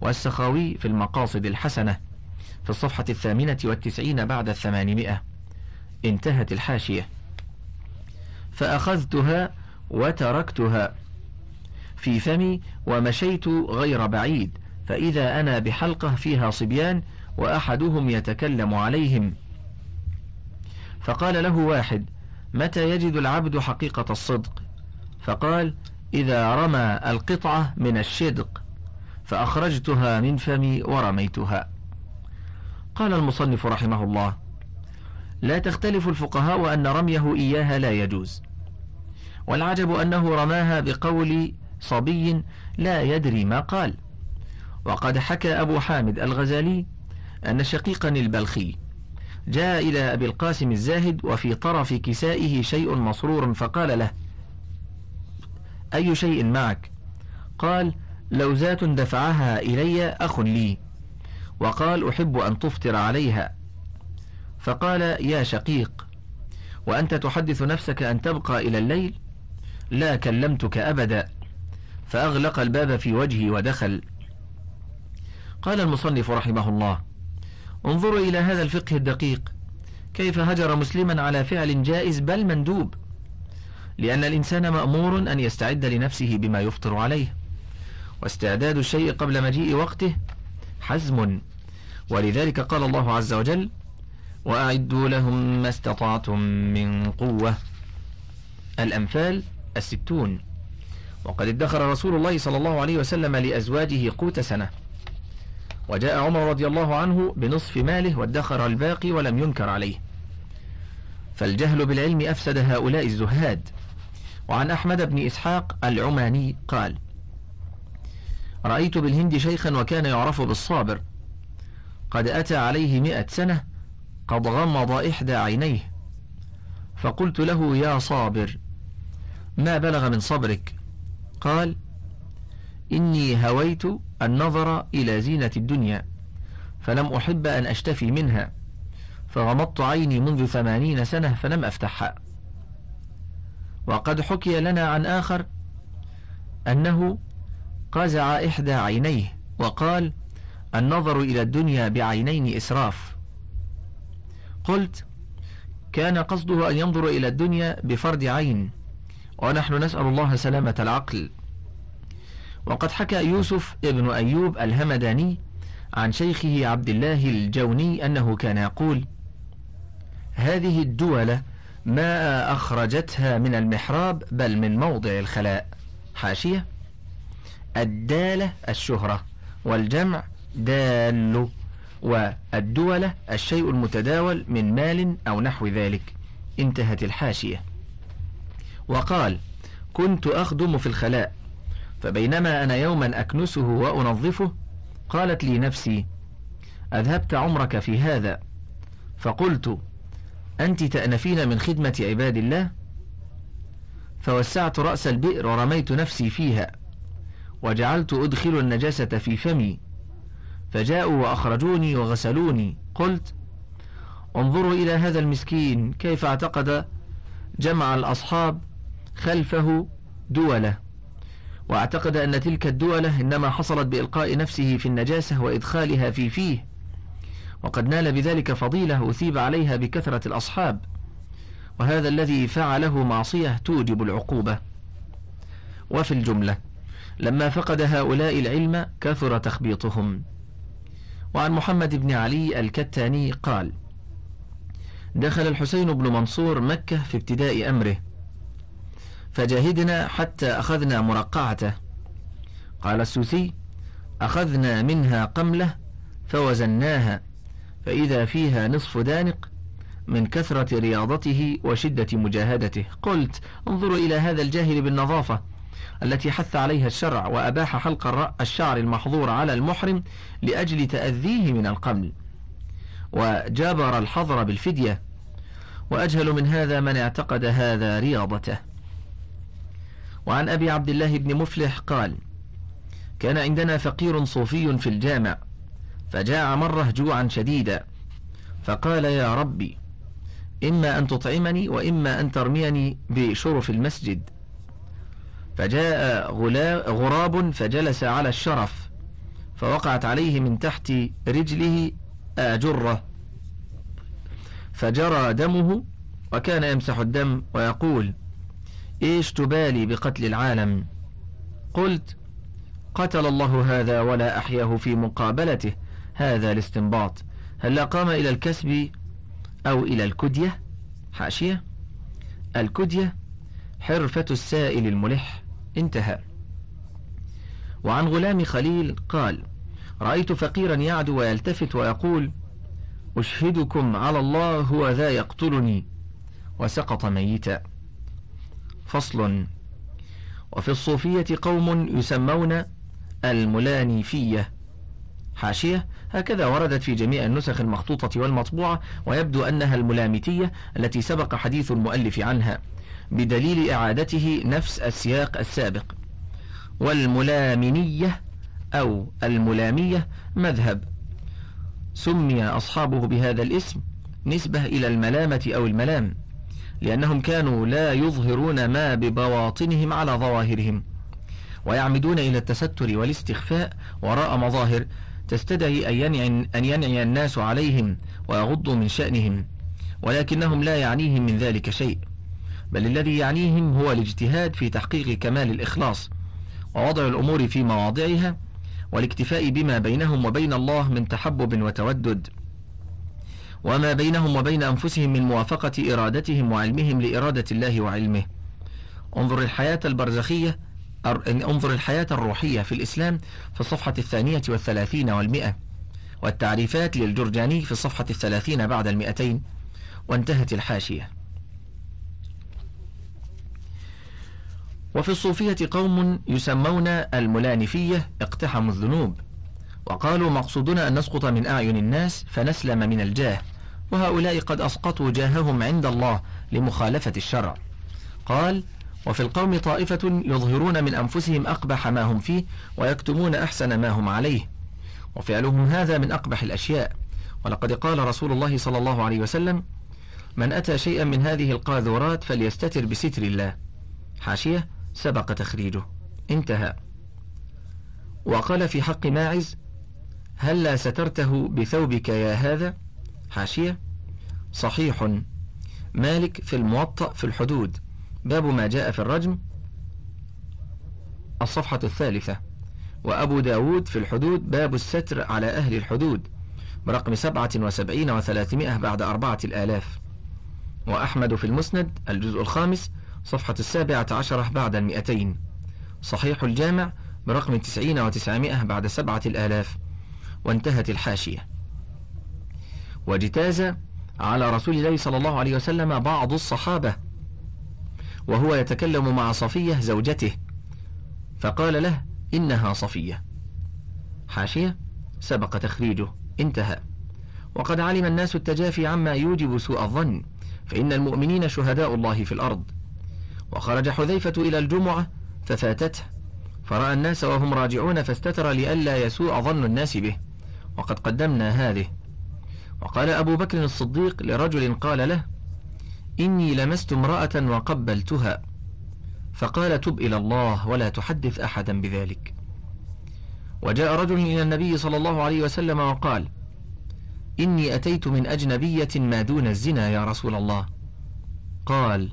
والسخاوي 0.00 0.74
في 0.74 0.88
المقاصد 0.88 1.46
الحسنة 1.46 2.00
في 2.64 2.70
الصفحة 2.70 3.04
الثامنة 3.08 3.58
والتسعين 3.64 4.24
بعد 4.24 4.48
الثمانمائة. 4.48 5.22
انتهت 6.04 6.52
الحاشية. 6.52 7.08
فأخذتها 8.52 9.54
وتركتها 9.90 10.94
في 11.96 12.20
فمي 12.20 12.60
ومشيت 12.86 13.48
غير 13.48 14.06
بعيد 14.06 14.58
فإذا 14.86 15.40
أنا 15.40 15.58
بحلقة 15.58 16.14
فيها 16.14 16.50
صبيان 16.50 17.02
وأحدهم 17.36 18.10
يتكلم 18.10 18.74
عليهم. 18.74 19.34
فقال 21.00 21.42
له 21.42 21.56
واحد 21.56 22.06
متى 22.54 22.90
يجد 22.90 23.16
العبد 23.16 23.58
حقيقة 23.58 24.04
الصدق؟ 24.10 24.62
فقال 25.20 25.74
إذا 26.14 26.54
رمى 26.54 27.00
القطعة 27.06 27.74
من 27.76 27.98
الشدق 27.98 28.62
فأخرجتها 29.24 30.20
من 30.20 30.36
فمي 30.36 30.82
ورميتها. 30.82 31.68
قال 32.94 33.12
المصنف 33.12 33.66
رحمه 33.66 34.04
الله 34.04 34.36
لا 35.42 35.58
تختلف 35.58 36.08
الفقهاء 36.08 36.74
أن 36.74 36.86
رميه 36.86 37.34
إياها 37.34 37.78
لا 37.78 37.90
يجوز. 37.90 38.42
والعجب 39.46 39.94
أنه 39.94 40.34
رماها 40.34 40.80
بقول 40.80 41.54
صبي 41.80 42.42
لا 42.78 43.02
يدري 43.02 43.44
ما 43.44 43.60
قال. 43.60 43.94
وقد 44.84 45.18
حكى 45.18 45.52
أبو 45.52 45.80
حامد 45.80 46.18
الغزالي 46.18 46.86
أن 47.46 47.64
شقيقا 47.64 48.08
البلخي 48.08 48.76
جاء 49.48 49.88
إلى 49.88 50.12
أبي 50.12 50.26
القاسم 50.26 50.72
الزاهد 50.72 51.24
وفي 51.24 51.54
طرف 51.54 51.94
كسائه 51.94 52.62
شيء 52.62 52.94
مصرور 52.94 53.54
فقال 53.54 53.98
له 53.98 54.10
أي 55.94 56.14
شيء 56.14 56.44
معك؟ 56.44 56.90
قال 57.58 57.94
لوزات 58.30 58.84
دفعها 58.84 59.60
إلي 59.60 60.08
أخ 60.08 60.40
لي. 60.40 60.78
وقال 61.60 62.08
أحب 62.08 62.38
أن 62.38 62.58
تفطر 62.58 62.96
عليها. 62.96 63.54
فقال 64.58 65.02
يا 65.26 65.42
شقيق 65.42 66.06
وأنت 66.86 67.14
تحدث 67.14 67.62
نفسك 67.62 68.02
أن 68.02 68.20
تبقى 68.20 68.68
إلى 68.68 68.78
الليل؟ 68.78 69.20
لا 69.90 70.16
كلمتك 70.16 70.78
أبدا. 70.78 71.28
فأغلق 72.06 72.58
الباب 72.58 72.96
في 72.96 73.12
وجهي 73.12 73.50
ودخل. 73.50 74.00
قال 75.62 75.80
المصنف 75.80 76.30
رحمه 76.30 76.68
الله 76.68 77.09
انظروا 77.86 78.18
إلى 78.18 78.38
هذا 78.38 78.62
الفقه 78.62 78.96
الدقيق. 78.96 79.52
كيف 80.14 80.38
هجر 80.38 80.76
مسلما 80.76 81.22
على 81.22 81.44
فعل 81.44 81.82
جائز 81.82 82.20
بل 82.20 82.44
مندوب؟ 82.44 82.94
لأن 83.98 84.24
الإنسان 84.24 84.68
مأمور 84.68 85.18
أن 85.18 85.40
يستعد 85.40 85.84
لنفسه 85.84 86.36
بما 86.36 86.60
يفطر 86.60 86.96
عليه. 86.96 87.34
واستعداد 88.22 88.76
الشيء 88.76 89.12
قبل 89.12 89.42
مجيء 89.42 89.74
وقته 89.74 90.16
حزم. 90.80 91.40
ولذلك 92.10 92.60
قال 92.60 92.82
الله 92.82 93.12
عز 93.12 93.32
وجل 93.32 93.70
وأعدوا 94.44 95.08
لهم 95.08 95.62
ما 95.62 95.68
استطعتم 95.68 96.38
من 96.74 97.10
قوة. 97.10 97.54
الأنفال 98.78 99.42
الستون. 99.76 100.40
وقد 101.24 101.48
ادخر 101.48 101.90
رسول 101.90 102.14
الله 102.14 102.38
صلى 102.38 102.56
الله 102.56 102.80
عليه 102.80 102.98
وسلم 102.98 103.36
لأزواجه 103.36 104.12
قوت 104.18 104.40
سنة. 104.40 104.70
وجاء 105.90 106.18
عمر 106.18 106.48
رضي 106.48 106.66
الله 106.66 106.96
عنه 106.96 107.34
بنصف 107.36 107.76
ماله 107.76 108.18
وادخر 108.18 108.66
الباقي 108.66 109.12
ولم 109.12 109.38
ينكر 109.38 109.68
عليه. 109.68 110.00
فالجهل 111.34 111.86
بالعلم 111.86 112.20
أفسد 112.20 112.58
هؤلاء 112.58 113.06
الزهاد. 113.06 113.68
وعن 114.48 114.70
أحمد 114.70 115.08
بن 115.10 115.26
إسحاق 115.26 115.76
العماني 115.84 116.56
قال 116.68 116.98
رأيت 118.64 118.98
بالهند 118.98 119.36
شيخا 119.36 119.70
وكان 119.70 120.04
يعرف 120.04 120.40
بالصابر. 120.40 121.02
قد 122.10 122.28
أتى 122.28 122.56
عليه 122.56 123.00
مئة 123.00 123.26
سنة 123.28 123.64
قد 124.28 124.46
غمض 124.46 124.90
إحدى 124.90 125.34
عينيه. 125.34 125.90
فقلت 126.96 127.40
له 127.40 127.76
يا 127.76 127.98
صابر 127.98 128.58
ما 129.56 129.78
بلغ 129.78 130.08
من 130.08 130.20
صبرك؟ 130.20 130.74
قال 131.40 131.76
إني 132.92 133.48
هويت 133.48 133.82
النظر 134.22 134.86
إلى 134.94 135.20
زينة 135.20 135.50
الدنيا 135.56 136.06
فلم 136.80 137.06
أحب 137.12 137.46
أن 137.46 137.66
أشتفي 137.66 138.10
منها 138.10 138.52
فغمضت 139.28 139.80
عيني 139.80 140.20
منذ 140.20 140.46
ثمانين 140.46 141.04
سنة 141.04 141.34
فلم 141.34 141.64
أفتحها. 141.64 142.14
وقد 143.86 144.20
حكي 144.20 144.60
لنا 144.60 144.88
عن 144.88 145.06
آخر 145.06 145.46
أنه 146.68 147.18
قزع 147.92 148.46
إحدى 148.46 148.72
عينيه 148.72 149.36
وقال 149.58 150.12
النظر 150.74 151.20
إلى 151.20 151.42
الدنيا 151.42 151.88
بعينين 151.88 152.56
إسراف. 152.56 153.16
قلت 154.64 155.04
كان 155.92 156.18
قصده 156.18 156.70
أن 156.70 156.76
ينظر 156.76 157.06
إلى 157.06 157.28
الدنيا 157.28 157.80
بفرد 157.84 158.24
عين 158.24 158.70
ونحن 159.38 159.74
نسأل 159.74 160.06
الله 160.06 160.36
سلامة 160.36 160.74
العقل. 160.78 161.30
وقد 162.66 162.90
حكى 162.90 163.24
يوسف 163.24 163.76
ابن 163.84 164.10
أيوب 164.10 164.58
الهمداني 164.58 165.38
عن 165.94 166.12
شيخه 166.12 166.66
عبد 166.66 166.88
الله 166.88 167.30
الجوني 167.30 168.06
أنه 168.06 168.36
كان 168.36 168.56
يقول 168.58 169.04
هذه 170.34 170.82
الدولة 170.82 171.42
ما 171.86 172.52
أخرجتها 172.52 173.38
من 173.38 173.54
المحراب 173.54 174.22
بل 174.32 174.58
من 174.58 174.78
موضع 174.80 175.10
الخلاء 175.10 175.66
حاشية 176.14 176.66
الدالة 177.76 178.52
الشهرة 178.68 179.24
والجمع 179.64 180.22
دال 180.54 181.48
والدولة 182.02 183.14
الشيء 183.30 183.70
المتداول 183.70 184.44
من 184.48 184.74
مال 184.74 185.16
أو 185.28 185.40
نحو 185.40 185.66
ذلك 185.66 186.14
انتهت 186.58 187.02
الحاشية. 187.02 187.62
وقال 188.88 189.38
كنت 189.92 190.26
أخدم 190.26 190.78
في 190.78 190.86
الخلاء 190.86 191.32
فبينما 192.00 192.64
أنا 192.64 192.76
يوما 192.76 193.20
أكنسه 193.20 193.66
وأنظفه 193.68 194.54
قالت 195.08 195.44
لي 195.44 195.58
نفسي 195.58 196.06
أذهبت 196.94 197.34
عمرك 197.34 197.78
في 197.78 197.98
هذا؟ 197.98 198.40
فقلت 199.18 199.78
أنت 200.60 200.84
تأنفين 200.84 201.48
من 201.48 201.58
خدمة 201.58 202.00
عباد 202.00 202.36
الله؟ 202.36 202.70
فوسعت 204.20 204.78
رأس 204.78 205.06
البئر 205.06 205.46
ورميت 205.46 205.92
نفسي 205.92 206.30
فيها 206.30 206.72
وجعلت 207.62 208.12
أدخل 208.12 208.58
النجاسة 208.58 209.06
في 209.06 209.36
فمي 209.36 209.80
فجاءوا 210.70 211.22
وأخرجوني 211.22 211.96
وغسلوني 211.96 212.76
قلت 212.94 213.34
انظروا 214.36 214.72
إلى 214.72 214.92
هذا 214.92 215.18
المسكين 215.18 215.92
كيف 215.92 216.24
اعتقد؟ 216.24 216.84
جمع 217.58 217.94
الأصحاب 217.94 218.60
خلفه 219.16 219.88
دولة. 220.30 220.89
وأعتقد 221.70 222.16
أن 222.16 222.40
تلك 222.40 222.66
الدولة 222.66 223.20
إنما 223.20 223.50
حصلت 223.50 223.86
بإلقاء 223.86 224.36
نفسه 224.36 224.76
في 224.76 224.86
النجاسة 224.86 225.42
وإدخالها 225.42 226.10
في 226.10 226.30
فيه 226.30 226.66
وقد 227.62 227.88
نال 227.88 228.12
بذلك 228.12 228.52
فضيلة 228.52 229.10
أثيب 229.10 229.38
عليها 229.38 229.76
بكثرة 229.76 230.28
الأصحاب 230.28 230.80
وهذا 231.80 232.08
الذي 232.08 232.48
فعله 232.48 233.04
معصية 233.04 233.60
توجب 233.64 234.02
العقوبة. 234.02 234.58
وفي 235.90 236.14
الجملة 236.14 236.56
لما 237.20 237.48
فقد 237.48 237.80
هؤلاء 237.80 238.38
العلم 238.38 238.86
كثر 239.00 239.38
تخبيطهم. 239.38 240.22
وعن 241.34 241.52
محمد 241.52 241.94
بن 241.94 242.12
علي 242.12 242.60
الكتاني 242.60 243.30
قال 243.32 243.72
دخل 245.14 245.46
الحسين 245.46 245.92
بن 245.92 246.12
منصور 246.12 246.60
مكة 246.60 247.02
في 247.02 247.16
ابتداء 247.16 247.70
أمره 247.70 247.96
فجاهدنا 249.32 250.08
حتى 250.08 250.52
أخذنا 250.52 251.00
مرقعته 251.00 251.74
قال 252.82 253.00
السوسي 253.00 253.54
أخذنا 254.22 254.82
منها 254.82 255.24
قملة 255.24 255.76
فوزناها 256.28 257.22
فإذا 257.86 258.24
فيها 258.24 258.68
نصف 258.68 258.98
دانق 258.98 259.48
من 260.06 260.26
كثرة 260.26 260.78
رياضته 260.78 261.58
وشدة 261.64 262.06
مجاهدته. 262.12 262.84
قلت 263.02 263.40
انظروا 263.68 263.96
إلى 263.96 264.14
هذا 264.14 264.42
الجاهل 264.42 264.82
بالنظافة 264.82 265.40
التي 266.02 266.32
حث 266.32 266.56
عليها 266.56 266.86
الشرع 266.86 267.26
وأباح 267.26 267.76
حلق 267.76 268.34
الشعر 268.40 268.76
المحظور 268.76 269.30
على 269.30 269.54
المحرم 269.54 270.02
لأجل 270.42 270.86
تأذيه 270.86 271.52
من 271.52 271.66
القمل. 271.66 272.12
وجابر 273.12 273.98
الحظر 273.98 274.42
بالفدية. 274.42 275.02
وأجهل 275.90 276.32
من 276.32 276.46
هذا 276.46 276.80
من 276.80 276.96
اعتقد 276.96 277.44
هذا 277.44 278.00
رياضته. 278.00 278.69
وعن 280.30 280.48
أبي 280.48 280.70
عبد 280.70 280.88
الله 280.88 281.18
بن 281.18 281.34
مفلح 281.34 281.78
قال 281.78 282.16
كان 283.18 283.38
عندنا 283.38 283.76
فقير 283.76 284.24
صوفي 284.24 284.78
في 284.78 284.88
الجامع 284.88 285.38
فجاع 286.10 286.56
مرة 286.56 286.90
جوعا 286.90 287.28
شديدا 287.28 287.84
فقال 288.62 289.04
يا 289.04 289.34
ربي 289.34 289.78
إما 290.64 290.98
أن 290.98 291.06
تطعمني 291.06 291.68
وإما 291.68 292.20
أن 292.20 292.32
ترميني 292.32 292.98
بشرف 293.10 293.70
المسجد. 293.70 294.30
فجاء 295.56 296.32
غراب 296.92 297.50
فجلس 297.50 298.04
على 298.04 298.28
الشرف 298.28 298.90
فوقعت 299.56 300.04
عليه 300.04 300.40
من 300.40 300.58
تحت 300.58 300.92
رجله 301.28 301.92
آجرة 302.38 303.04
فجرى 304.72 305.32
دمه 305.34 305.84
وكان 306.32 306.64
يمسح 306.64 306.98
الدم 306.98 307.42
ويقول 307.54 308.14
إيش 309.02 309.32
تبالي 309.32 309.86
بقتل 309.86 310.24
العالم؟ 310.24 310.86
قلت 311.74 312.16
قتل 312.94 313.26
الله 313.26 313.80
هذا 313.80 314.00
ولا 314.00 314.38
أحياه 314.38 314.76
في 314.76 314.94
مقابلته 314.94 315.72
هذا 316.14 316.52
الاستنباط. 316.52 317.24
هل 317.58 317.80
قام 317.80 318.08
إلى 318.08 318.30
الكسب 318.30 318.90
أو 319.66 319.84
إلى 319.84 320.04
الكدية؟ 320.04 320.60
حاشية. 321.12 321.64
الكدية 322.56 323.16
حرفة 323.80 324.24
السائل 324.30 324.86
الملح. 324.86 325.42
انتهى. 325.76 326.18
وعن 327.84 328.08
غلام 328.08 328.44
خليل 328.44 328.96
قال 329.08 329.42
رأيت 330.02 330.32
فقيرا 330.32 330.74
يعدو 330.74 331.18
ويلتفت 331.18 331.74
ويقول 331.74 332.32
أشهدكم 333.16 333.96
على 333.96 334.18
الله 334.18 334.60
هو 334.60 334.88
ذا 334.88 335.10
يقتلني. 335.10 335.86
وسقط 336.58 337.04
ميتا. 337.04 337.62
فصل. 338.90 339.46
وفي 340.52 340.70
الصوفية 340.70 341.24
قوم 341.42 341.98
يسمون 341.98 342.64
الملانيفية. 343.24 344.52
حاشية. 345.36 345.86
هكذا 346.10 346.46
وردت 346.46 346.82
في 346.82 346.94
جميع 346.94 347.24
النسخ 347.24 347.60
المخطوطة 347.60 348.20
والمطبوعة 348.20 348.80
ويبدو 349.06 349.44
أنها 349.44 349.74
الملامتية 349.74 350.52
التي 350.76 351.02
سبق 351.02 351.34
حديث 351.34 351.72
المؤلف 351.72 352.18
عنها 352.18 352.58
بدليل 353.10 353.70
إعادته 353.70 354.42
نفس 354.44 354.78
السياق 354.78 355.38
السابق. 355.38 355.84
والملامنية 356.80 358.20
أو 358.74 359.12
الملامية 359.22 360.08
مذهب. 360.36 360.84
سمي 361.94 362.44
أصحابه 362.44 363.06
بهذا 363.06 363.42
الاسم 363.42 363.80
نسبة 364.26 364.66
إلى 364.66 364.86
الملامة 364.86 365.50
أو 365.54 365.66
الملام. 365.66 366.14
لأنهم 366.80 367.20
كانوا 367.20 367.66
لا 367.66 367.92
يظهرون 367.92 368.64
ما 368.64 368.94
ببواطنهم 368.94 369.92
على 369.92 370.12
ظواهرهم 370.12 370.82
ويعمدون 371.66 372.18
إلى 372.18 372.38
التستر 372.38 372.98
والاستخفاء 372.98 373.72
وراء 374.02 374.36
مظاهر 374.36 374.86
تستدعي 375.28 375.88
أن 376.54 376.64
ينعي, 376.64 377.02
الناس 377.02 377.38
عليهم 377.38 377.96
ويغضوا 378.28 378.74
من 378.74 378.88
شأنهم 378.88 379.44
ولكنهم 380.02 380.62
لا 380.62 380.76
يعنيهم 380.76 381.26
من 381.26 381.38
ذلك 381.38 381.70
شيء 381.70 381.98
بل 382.72 382.86
الذي 382.86 383.18
يعنيهم 383.18 383.72
هو 383.72 383.92
الاجتهاد 383.92 384.56
في 384.56 384.68
تحقيق 384.68 385.18
كمال 385.18 385.50
الإخلاص 385.50 386.10
ووضع 386.74 387.06
الأمور 387.06 387.48
في 387.48 387.62
مواضعها 387.62 388.36
والاكتفاء 388.92 389.50
بما 389.50 389.78
بينهم 389.78 390.24
وبين 390.24 390.52
الله 390.52 390.88
من 390.88 391.08
تحبب 391.08 391.62
وتودد. 391.62 392.28
وما 393.64 393.92
بينهم 393.92 394.36
وبين 394.36 394.62
أنفسهم 394.62 395.12
من 395.12 395.22
موافقة 395.22 395.92
إرادتهم 395.92 396.52
وعلمهم 396.52 397.02
لإرادة 397.02 397.44
الله 397.52 397.80
وعلمه. 397.80 398.24
انظر 399.16 399.38
الحياة 399.38 399.80
البرزخية 399.84 400.58
انظر 401.26 401.72
الحياة 401.72 402.06
الروحية 402.10 402.62
في 402.62 402.72
الإسلام 402.72 403.18
في 403.54 403.60
الصفحة 403.60 403.94
الثانية 403.98 404.42
والثلاثين 404.48 405.10
والمئة 405.10 405.56
والتعريفات 406.22 406.96
للجرجاني 406.96 407.62
في 407.62 407.72
الصفحة 407.72 408.06
الثلاثين 408.10 408.66
بعد 408.66 408.86
المئتين 408.86 409.42
وانتهت 410.08 410.52
الحاشية. 410.52 411.10
وفي 414.94 415.08
الصوفية 415.08 415.56
قوم 415.70 416.20
يسمون 416.26 416.88
الملانفية 416.88 418.10
اقتحموا 418.22 418.72
الذنوب. 418.72 419.20
وقالوا 419.86 420.30
مقصودنا 420.30 420.88
أن 420.88 420.98
نسقط 420.98 421.24
من 421.24 421.46
أعين 421.46 421.76
الناس 421.76 422.24
فنسلم 422.28 422.78
من 422.78 423.00
الجاه 423.00 423.40
وهؤلاء 423.90 424.40
قد 424.40 424.60
أسقطوا 424.60 425.10
جاههم 425.10 425.62
عند 425.62 425.86
الله 425.86 426.20
لمخالفة 426.52 427.12
الشرع. 427.16 427.54
قال 428.26 428.64
وفي 429.06 429.20
القوم 429.20 429.58
طائفة 429.58 430.22
يظهرون 430.24 430.84
من 430.84 430.94
أنفسهم 430.94 431.46
أقبح 431.46 431.88
ما 431.88 432.02
هم 432.02 432.18
فيه 432.18 432.44
ويكتمون 432.76 433.34
أحسن 433.34 433.80
ما 433.80 433.88
هم 433.88 434.08
عليه 434.08 434.50
وفعلهم 435.16 435.66
هذا 435.66 435.98
من 435.98 436.12
أقبح 436.12 436.42
الأشياء. 436.42 436.92
ولقد 437.44 437.72
قال 437.72 437.98
رسول 437.98 438.32
الله 438.32 438.56
صلى 438.58 438.78
الله 438.78 439.02
عليه 439.02 439.18
وسلم 439.18 439.62
من 440.36 440.52
أتى 440.52 440.78
شيئا 440.78 441.04
من 441.04 441.26
هذه 441.26 441.50
القاذورات 441.52 442.24
فليستتر 442.24 442.86
بستر 442.86 443.22
الله. 443.22 443.56
حاشية 444.20 444.68
سبق 444.94 445.32
تخريجه. 445.32 445.82
انتهى. 446.30 446.76
وقال 448.24 448.68
في 448.68 448.82
حق 448.82 449.06
ماعز 449.06 449.56
هلا 450.42 450.76
سترته 450.76 451.48
بثوبك 451.48 452.08
يا 452.08 452.34
هذا؟ 452.34 452.76
حاشية. 453.30 453.78
صحيح. 454.52 455.08
مالك 455.94 456.40
في 456.40 456.56
الموطأ 456.56 457.12
في 457.12 457.24
الحدود. 457.24 457.76
باب 458.24 458.44
ما 458.44 458.66
جاء 458.66 458.90
في 458.90 458.98
الرجم. 458.98 459.38
الصفحة 461.42 461.80
الثالثة. 461.84 462.40
وأبو 463.04 463.40
داود 463.40 463.88
في 463.88 463.98
الحدود. 463.98 464.50
باب 464.50 464.74
الستر 464.74 465.22
على 465.32 465.46
أهل 465.46 465.74
الحدود. 465.74 466.28
برقم 466.86 467.14
سبعة 467.14 467.50
وسبعين 467.56 468.10
وثلاثمائة 468.10 468.76
بعد 468.76 469.02
أربعة 469.02 469.38
الآلاف. 469.44 470.00
وأحمد 470.86 471.34
في 471.34 471.44
المسند. 471.44 471.98
الجزء 472.08 472.40
الخامس. 472.40 472.90
صفحة 473.24 473.54
السابعة 473.58 474.06
عشرة 474.10 474.48
بعد 474.48 474.76
المئتين. 474.76 475.36
صحيح 476.02 476.42
الجامع. 476.42 476.92
برقم 477.26 477.56
تسعين 477.56 477.98
وتسعمائة 477.98 478.62
بعد 478.62 478.86
سبعة 478.86 479.22
الآلاف. 479.26 479.78
وانتهت 480.44 480.90
الحاشية. 480.90 481.48
واجتاز 483.06 483.74
على 484.20 484.50
رسول 484.50 484.74
الله 484.74 484.96
صلى 484.96 485.16
الله 485.16 485.38
عليه 485.38 485.56
وسلم 485.56 485.98
بعض 485.98 486.32
الصحابة 486.32 486.96
وهو 488.28 488.54
يتكلم 488.54 489.16
مع 489.16 489.32
صفية 489.32 489.80
زوجته 489.80 490.32
فقال 491.38 491.82
له 491.82 492.02
إنها 492.34 492.72
صفية. 492.72 493.24
حاشية 494.28 494.78
سبق 495.20 495.58
تخريجه 495.58 496.08
انتهى. 496.40 496.80
وقد 497.54 497.80
علم 497.80 498.04
الناس 498.04 498.36
التجافي 498.36 498.86
عما 498.86 499.12
يوجب 499.12 499.58
سوء 499.58 499.82
الظن 499.82 500.22
فإن 500.66 500.92
المؤمنين 500.92 501.48
شهداء 501.48 501.94
الله 501.94 502.24
في 502.24 502.32
الأرض. 502.32 502.62
وخرج 503.52 503.88
حذيفة 503.88 504.32
إلى 504.38 504.58
الجمعة 504.58 505.10
ففاتته. 505.44 506.04
فرأى 506.64 506.92
الناس 506.92 507.24
وهم 507.24 507.54
راجعون 507.54 508.02
فاستتر 508.02 508.50
لئلا 508.50 508.96
يسوء 508.96 509.40
ظن 509.40 509.64
الناس 509.64 509.96
به. 509.96 510.16
وقد 510.80 510.98
قدمنا 510.98 511.50
هذه. 511.50 511.86
وقال 512.80 513.10
أبو 513.10 513.36
بكر 513.36 513.64
الصديق 513.64 514.22
لرجل 514.22 514.74
قال 514.74 515.08
له 515.08 515.24
إني 516.20 516.54
لمست 516.54 516.92
امرأة 516.92 517.30
وقبلتها. 517.34 518.42
فقال 519.32 519.80
تب 519.80 520.00
إلى 520.00 520.16
الله 520.16 520.68
ولا 520.68 520.88
تحدث 520.88 521.40
أحدا 521.40 521.80
بذلك. 521.80 522.34
وجاء 523.62 524.00
رجل 524.00 524.14
إلى 524.14 524.42
النبي 524.42 524.78
صلى 524.78 524.96
الله 524.96 525.22
عليه 525.22 525.42
وسلم 525.42 525.80
وقال 525.80 526.28
إني 527.40 527.74
أتيت 527.74 528.08
من 528.08 528.26
أجنبية 528.26 528.88
ما 528.96 529.22
دون 529.22 529.46
الزنا 529.46 529.90
يا 529.90 530.04
رسول 530.04 530.34
الله. 530.34 530.66
قال 531.66 532.12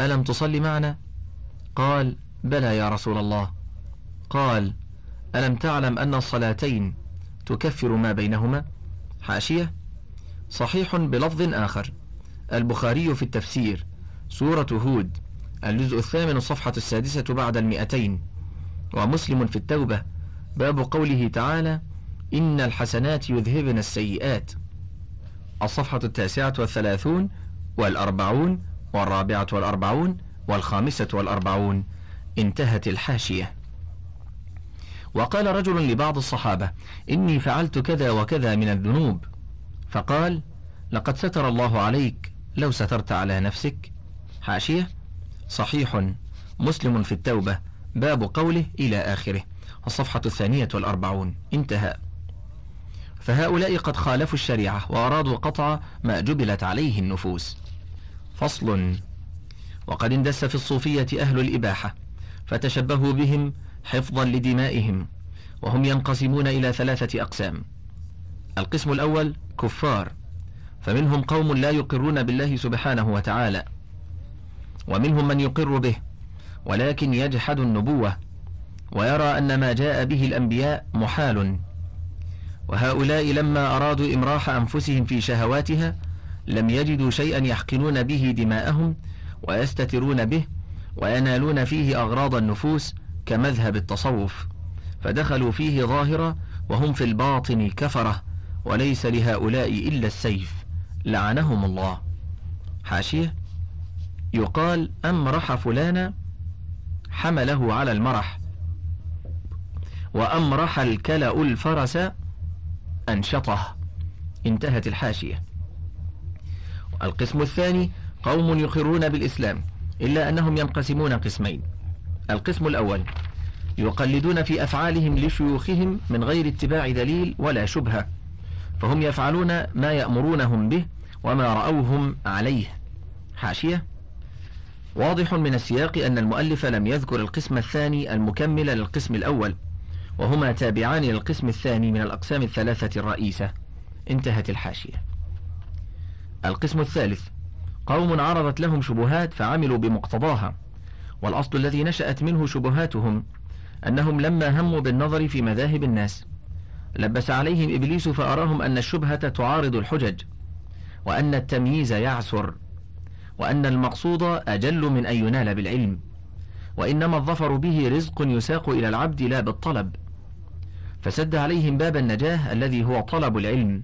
ألم 0.00 0.22
تصلي 0.22 0.60
معنا؟ 0.60 0.98
قال 1.76 2.16
بلى 2.44 2.76
يا 2.76 2.88
رسول 2.88 3.18
الله. 3.18 3.50
قال 4.30 4.74
ألم 5.34 5.56
تعلم 5.56 5.98
أن 5.98 6.14
الصلاتين 6.14 7.03
تكفر 7.46 7.88
ما 7.88 8.12
بينهما. 8.12 8.64
حاشية. 9.22 9.74
صحيح 10.50 10.96
بلفظ 10.96 11.42
آخر. 11.54 11.92
البخاري 12.52 13.14
في 13.14 13.22
التفسير. 13.22 13.86
سورة 14.28 14.66
هود. 14.72 15.16
الجزء 15.64 15.98
الثامن 15.98 16.36
الصفحة 16.36 16.72
السادسة 16.76 17.24
بعد 17.34 17.56
المئتين. 17.56 18.20
ومسلم 18.94 19.46
في 19.46 19.56
التوبة. 19.56 20.02
باب 20.56 20.78
قوله 20.78 21.28
تعالى 21.28 21.80
إن 22.34 22.60
الحسنات 22.60 23.30
يذهبن 23.30 23.78
السيئات. 23.78 24.50
الصفحة 25.62 26.00
التاسعة 26.04 26.52
والثلاثون 26.58 27.28
والأربعون 27.76 28.62
والرابعة 28.92 29.46
والأربعون 29.52 30.16
والخامسة 30.48 31.08
والأربعون. 31.12 31.84
انتهت 32.38 32.88
الحاشية. 32.88 33.52
وقال 35.14 35.46
رجل 35.46 35.88
لبعض 35.90 36.16
الصحابة 36.16 36.70
إني 37.10 37.40
فعلت 37.40 37.78
كذا 37.78 38.10
وكذا 38.10 38.56
من 38.56 38.68
الذنوب. 38.68 39.24
فقال 39.90 40.42
لقد 40.92 41.16
ستر 41.16 41.48
الله 41.48 41.80
عليك 41.80 42.32
لو 42.56 42.70
سترت 42.70 43.12
على 43.12 43.40
نفسك. 43.40 43.92
حاشية 44.42 44.90
صحيح. 45.48 46.10
مسلم 46.58 47.02
في 47.02 47.12
التوبة. 47.12 47.58
باب 47.94 48.22
قوله 48.34 48.66
إلى 48.80 48.98
آخره. 48.98 49.42
الصفحة 49.86 50.20
الثانية 50.26 50.68
والأربعون. 50.74 51.34
انتهى. 51.54 51.96
فهؤلاء 53.20 53.76
قد 53.76 53.96
خالفوا 53.96 54.34
الشريعة 54.34 54.92
وأرادوا 54.92 55.36
قطع 55.36 55.80
ما 56.04 56.20
جبلت 56.20 56.62
عليه 56.62 56.98
النفوس. 56.98 57.56
فصل. 58.34 58.96
وقد 59.86 60.12
اندس 60.12 60.44
في 60.44 60.54
الصوفية 60.54 61.06
أهل 61.20 61.40
الإباحة. 61.40 61.94
فتشبهوا 62.46 63.12
بهم 63.12 63.52
حفظا 63.84 64.24
لدمائهم 64.24 65.06
وهم 65.62 65.84
ينقسمون 65.84 66.46
إلى 66.46 66.72
ثلاثة 66.72 67.22
أقسام. 67.22 67.64
القسم 68.58 68.92
الأول 68.92 69.34
كفار 69.60 70.12
فمنهم 70.80 71.22
قوم 71.22 71.52
لا 71.52 71.70
يقرون 71.70 72.22
بالله 72.22 72.56
سبحانه 72.56 73.12
وتعالى 73.12 73.64
ومنهم 74.88 75.28
من 75.28 75.40
يقر 75.40 75.78
به 75.78 75.96
ولكن 76.66 77.14
يجحد 77.14 77.60
النبوة 77.60 78.16
ويرى 78.92 79.38
أن 79.38 79.60
ما 79.60 79.72
جاء 79.72 80.04
به 80.04 80.26
الأنبياء 80.26 80.86
محال. 80.94 81.58
وهؤلاء 82.68 83.32
لما 83.32 83.76
أرادوا 83.76 84.14
إمراح 84.14 84.48
أنفسهم 84.48 85.04
في 85.04 85.20
شهواتها 85.20 85.96
لم 86.46 86.70
يجدوا 86.70 87.10
شيئا 87.10 87.46
يحقنون 87.46 88.02
به 88.02 88.34
دماءهم 88.36 88.96
ويستترون 89.42 90.24
به 90.24 90.44
وينالون 90.96 91.64
فيه 91.64 92.02
أغراض 92.02 92.34
النفوس 92.34 92.94
كمذهب 93.26 93.76
التصوف 93.76 94.46
فدخلوا 95.00 95.52
فيه 95.52 95.84
ظاهرة 95.84 96.36
وهم 96.68 96.92
في 96.92 97.04
الباطن 97.04 97.70
كفرة 97.70 98.22
وليس 98.64 99.06
لهؤلاء 99.06 99.88
إلا 99.88 100.06
السيف. 100.06 100.64
لعنهم 101.04 101.64
الله. 101.64 102.00
حاشية. 102.84 103.34
يقال 104.34 104.90
أمرح 105.04 105.54
فلانا 105.54 106.14
حمله 107.10 107.74
على 107.74 107.92
المرح. 107.92 108.40
وأمرح 110.14 110.78
الكلأ 110.78 111.42
الفرس 111.42 111.98
أنشطه. 113.08 113.76
انتهت 114.46 114.86
الحاشية. 114.86 115.42
القسم 117.02 117.42
الثاني 117.42 117.90
قوم 118.22 118.58
يقرون 118.58 119.08
بالإسلام. 119.08 119.64
إلا 120.00 120.28
أنهم 120.28 120.56
ينقسمون 120.56 121.12
قسمين. 121.12 121.62
القسم 122.30 122.66
الأول 122.66 123.04
يقلدون 123.78 124.42
في 124.42 124.64
أفعالهم 124.64 125.18
لشيوخهم 125.18 126.00
من 126.10 126.24
غير 126.24 126.48
اتباع 126.48 126.90
دليل 126.90 127.34
ولا 127.38 127.66
شبهة 127.66 128.08
فهم 128.80 129.02
يفعلون 129.02 129.46
ما 129.74 129.92
يأمرونهم 129.92 130.68
به 130.68 130.86
وما 131.22 131.54
رأوهم 131.54 132.16
عليه. 132.26 132.66
حاشية. 133.36 133.84
واضح 134.96 135.34
من 135.34 135.54
السياق 135.54 135.98
أن 135.98 136.18
المؤلف 136.18 136.66
لم 136.66 136.86
يذكر 136.86 137.20
القسم 137.20 137.58
الثاني 137.58 138.14
المكمل 138.14 138.66
للقسم 138.66 139.14
الأول 139.14 139.56
وهما 140.18 140.52
تابعان 140.52 141.02
للقسم 141.02 141.48
الثاني 141.48 141.92
من 141.92 142.00
الأقسام 142.00 142.42
الثلاثة 142.42 143.00
الرئيسة. 143.00 143.50
انتهت 144.10 144.50
الحاشية. 144.50 145.02
القسم 146.44 146.80
الثالث 146.80 147.28
قوم 147.86 148.20
عرضت 148.20 148.60
لهم 148.60 148.82
شبهات 148.82 149.32
فعملوا 149.32 149.78
بمقتضاها. 149.78 150.54
والأصل 151.22 151.58
الذي 151.58 151.84
نشأت 151.84 152.22
منه 152.22 152.46
شبهاتهم 152.46 153.24
أنهم 153.86 154.20
لما 154.20 154.60
هموا 154.60 154.80
بالنظر 154.80 155.28
في 155.28 155.42
مذاهب 155.42 155.84
الناس 155.84 156.24
لبس 156.96 157.30
عليهم 157.30 157.74
إبليس 157.74 158.08
فأراهم 158.08 158.62
أن 158.62 158.78
الشبهة 158.78 159.28
تعارض 159.28 159.76
الحجج 159.76 160.20
وأن 161.06 161.34
التمييز 161.34 161.92
يعسر 161.92 162.54
وأن 163.38 163.66
المقصود 163.66 164.22
أجل 164.22 164.80
من 164.80 165.06
أن 165.06 165.16
ينال 165.16 165.54
بالعلم 165.54 166.00
وإنما 166.76 167.16
الظفر 167.16 167.56
به 167.56 167.88
رزق 167.88 168.22
يساق 168.22 168.68
إلى 168.68 168.88
العبد 168.88 169.22
لا 169.22 169.40
بالطلب. 169.40 169.96
فسد 171.02 171.34
عليهم 171.34 171.78
باب 171.78 171.96
النجاة 171.96 172.52
الذي 172.52 172.84
هو 172.84 173.00
طلب 173.00 173.38
العلم 173.38 173.82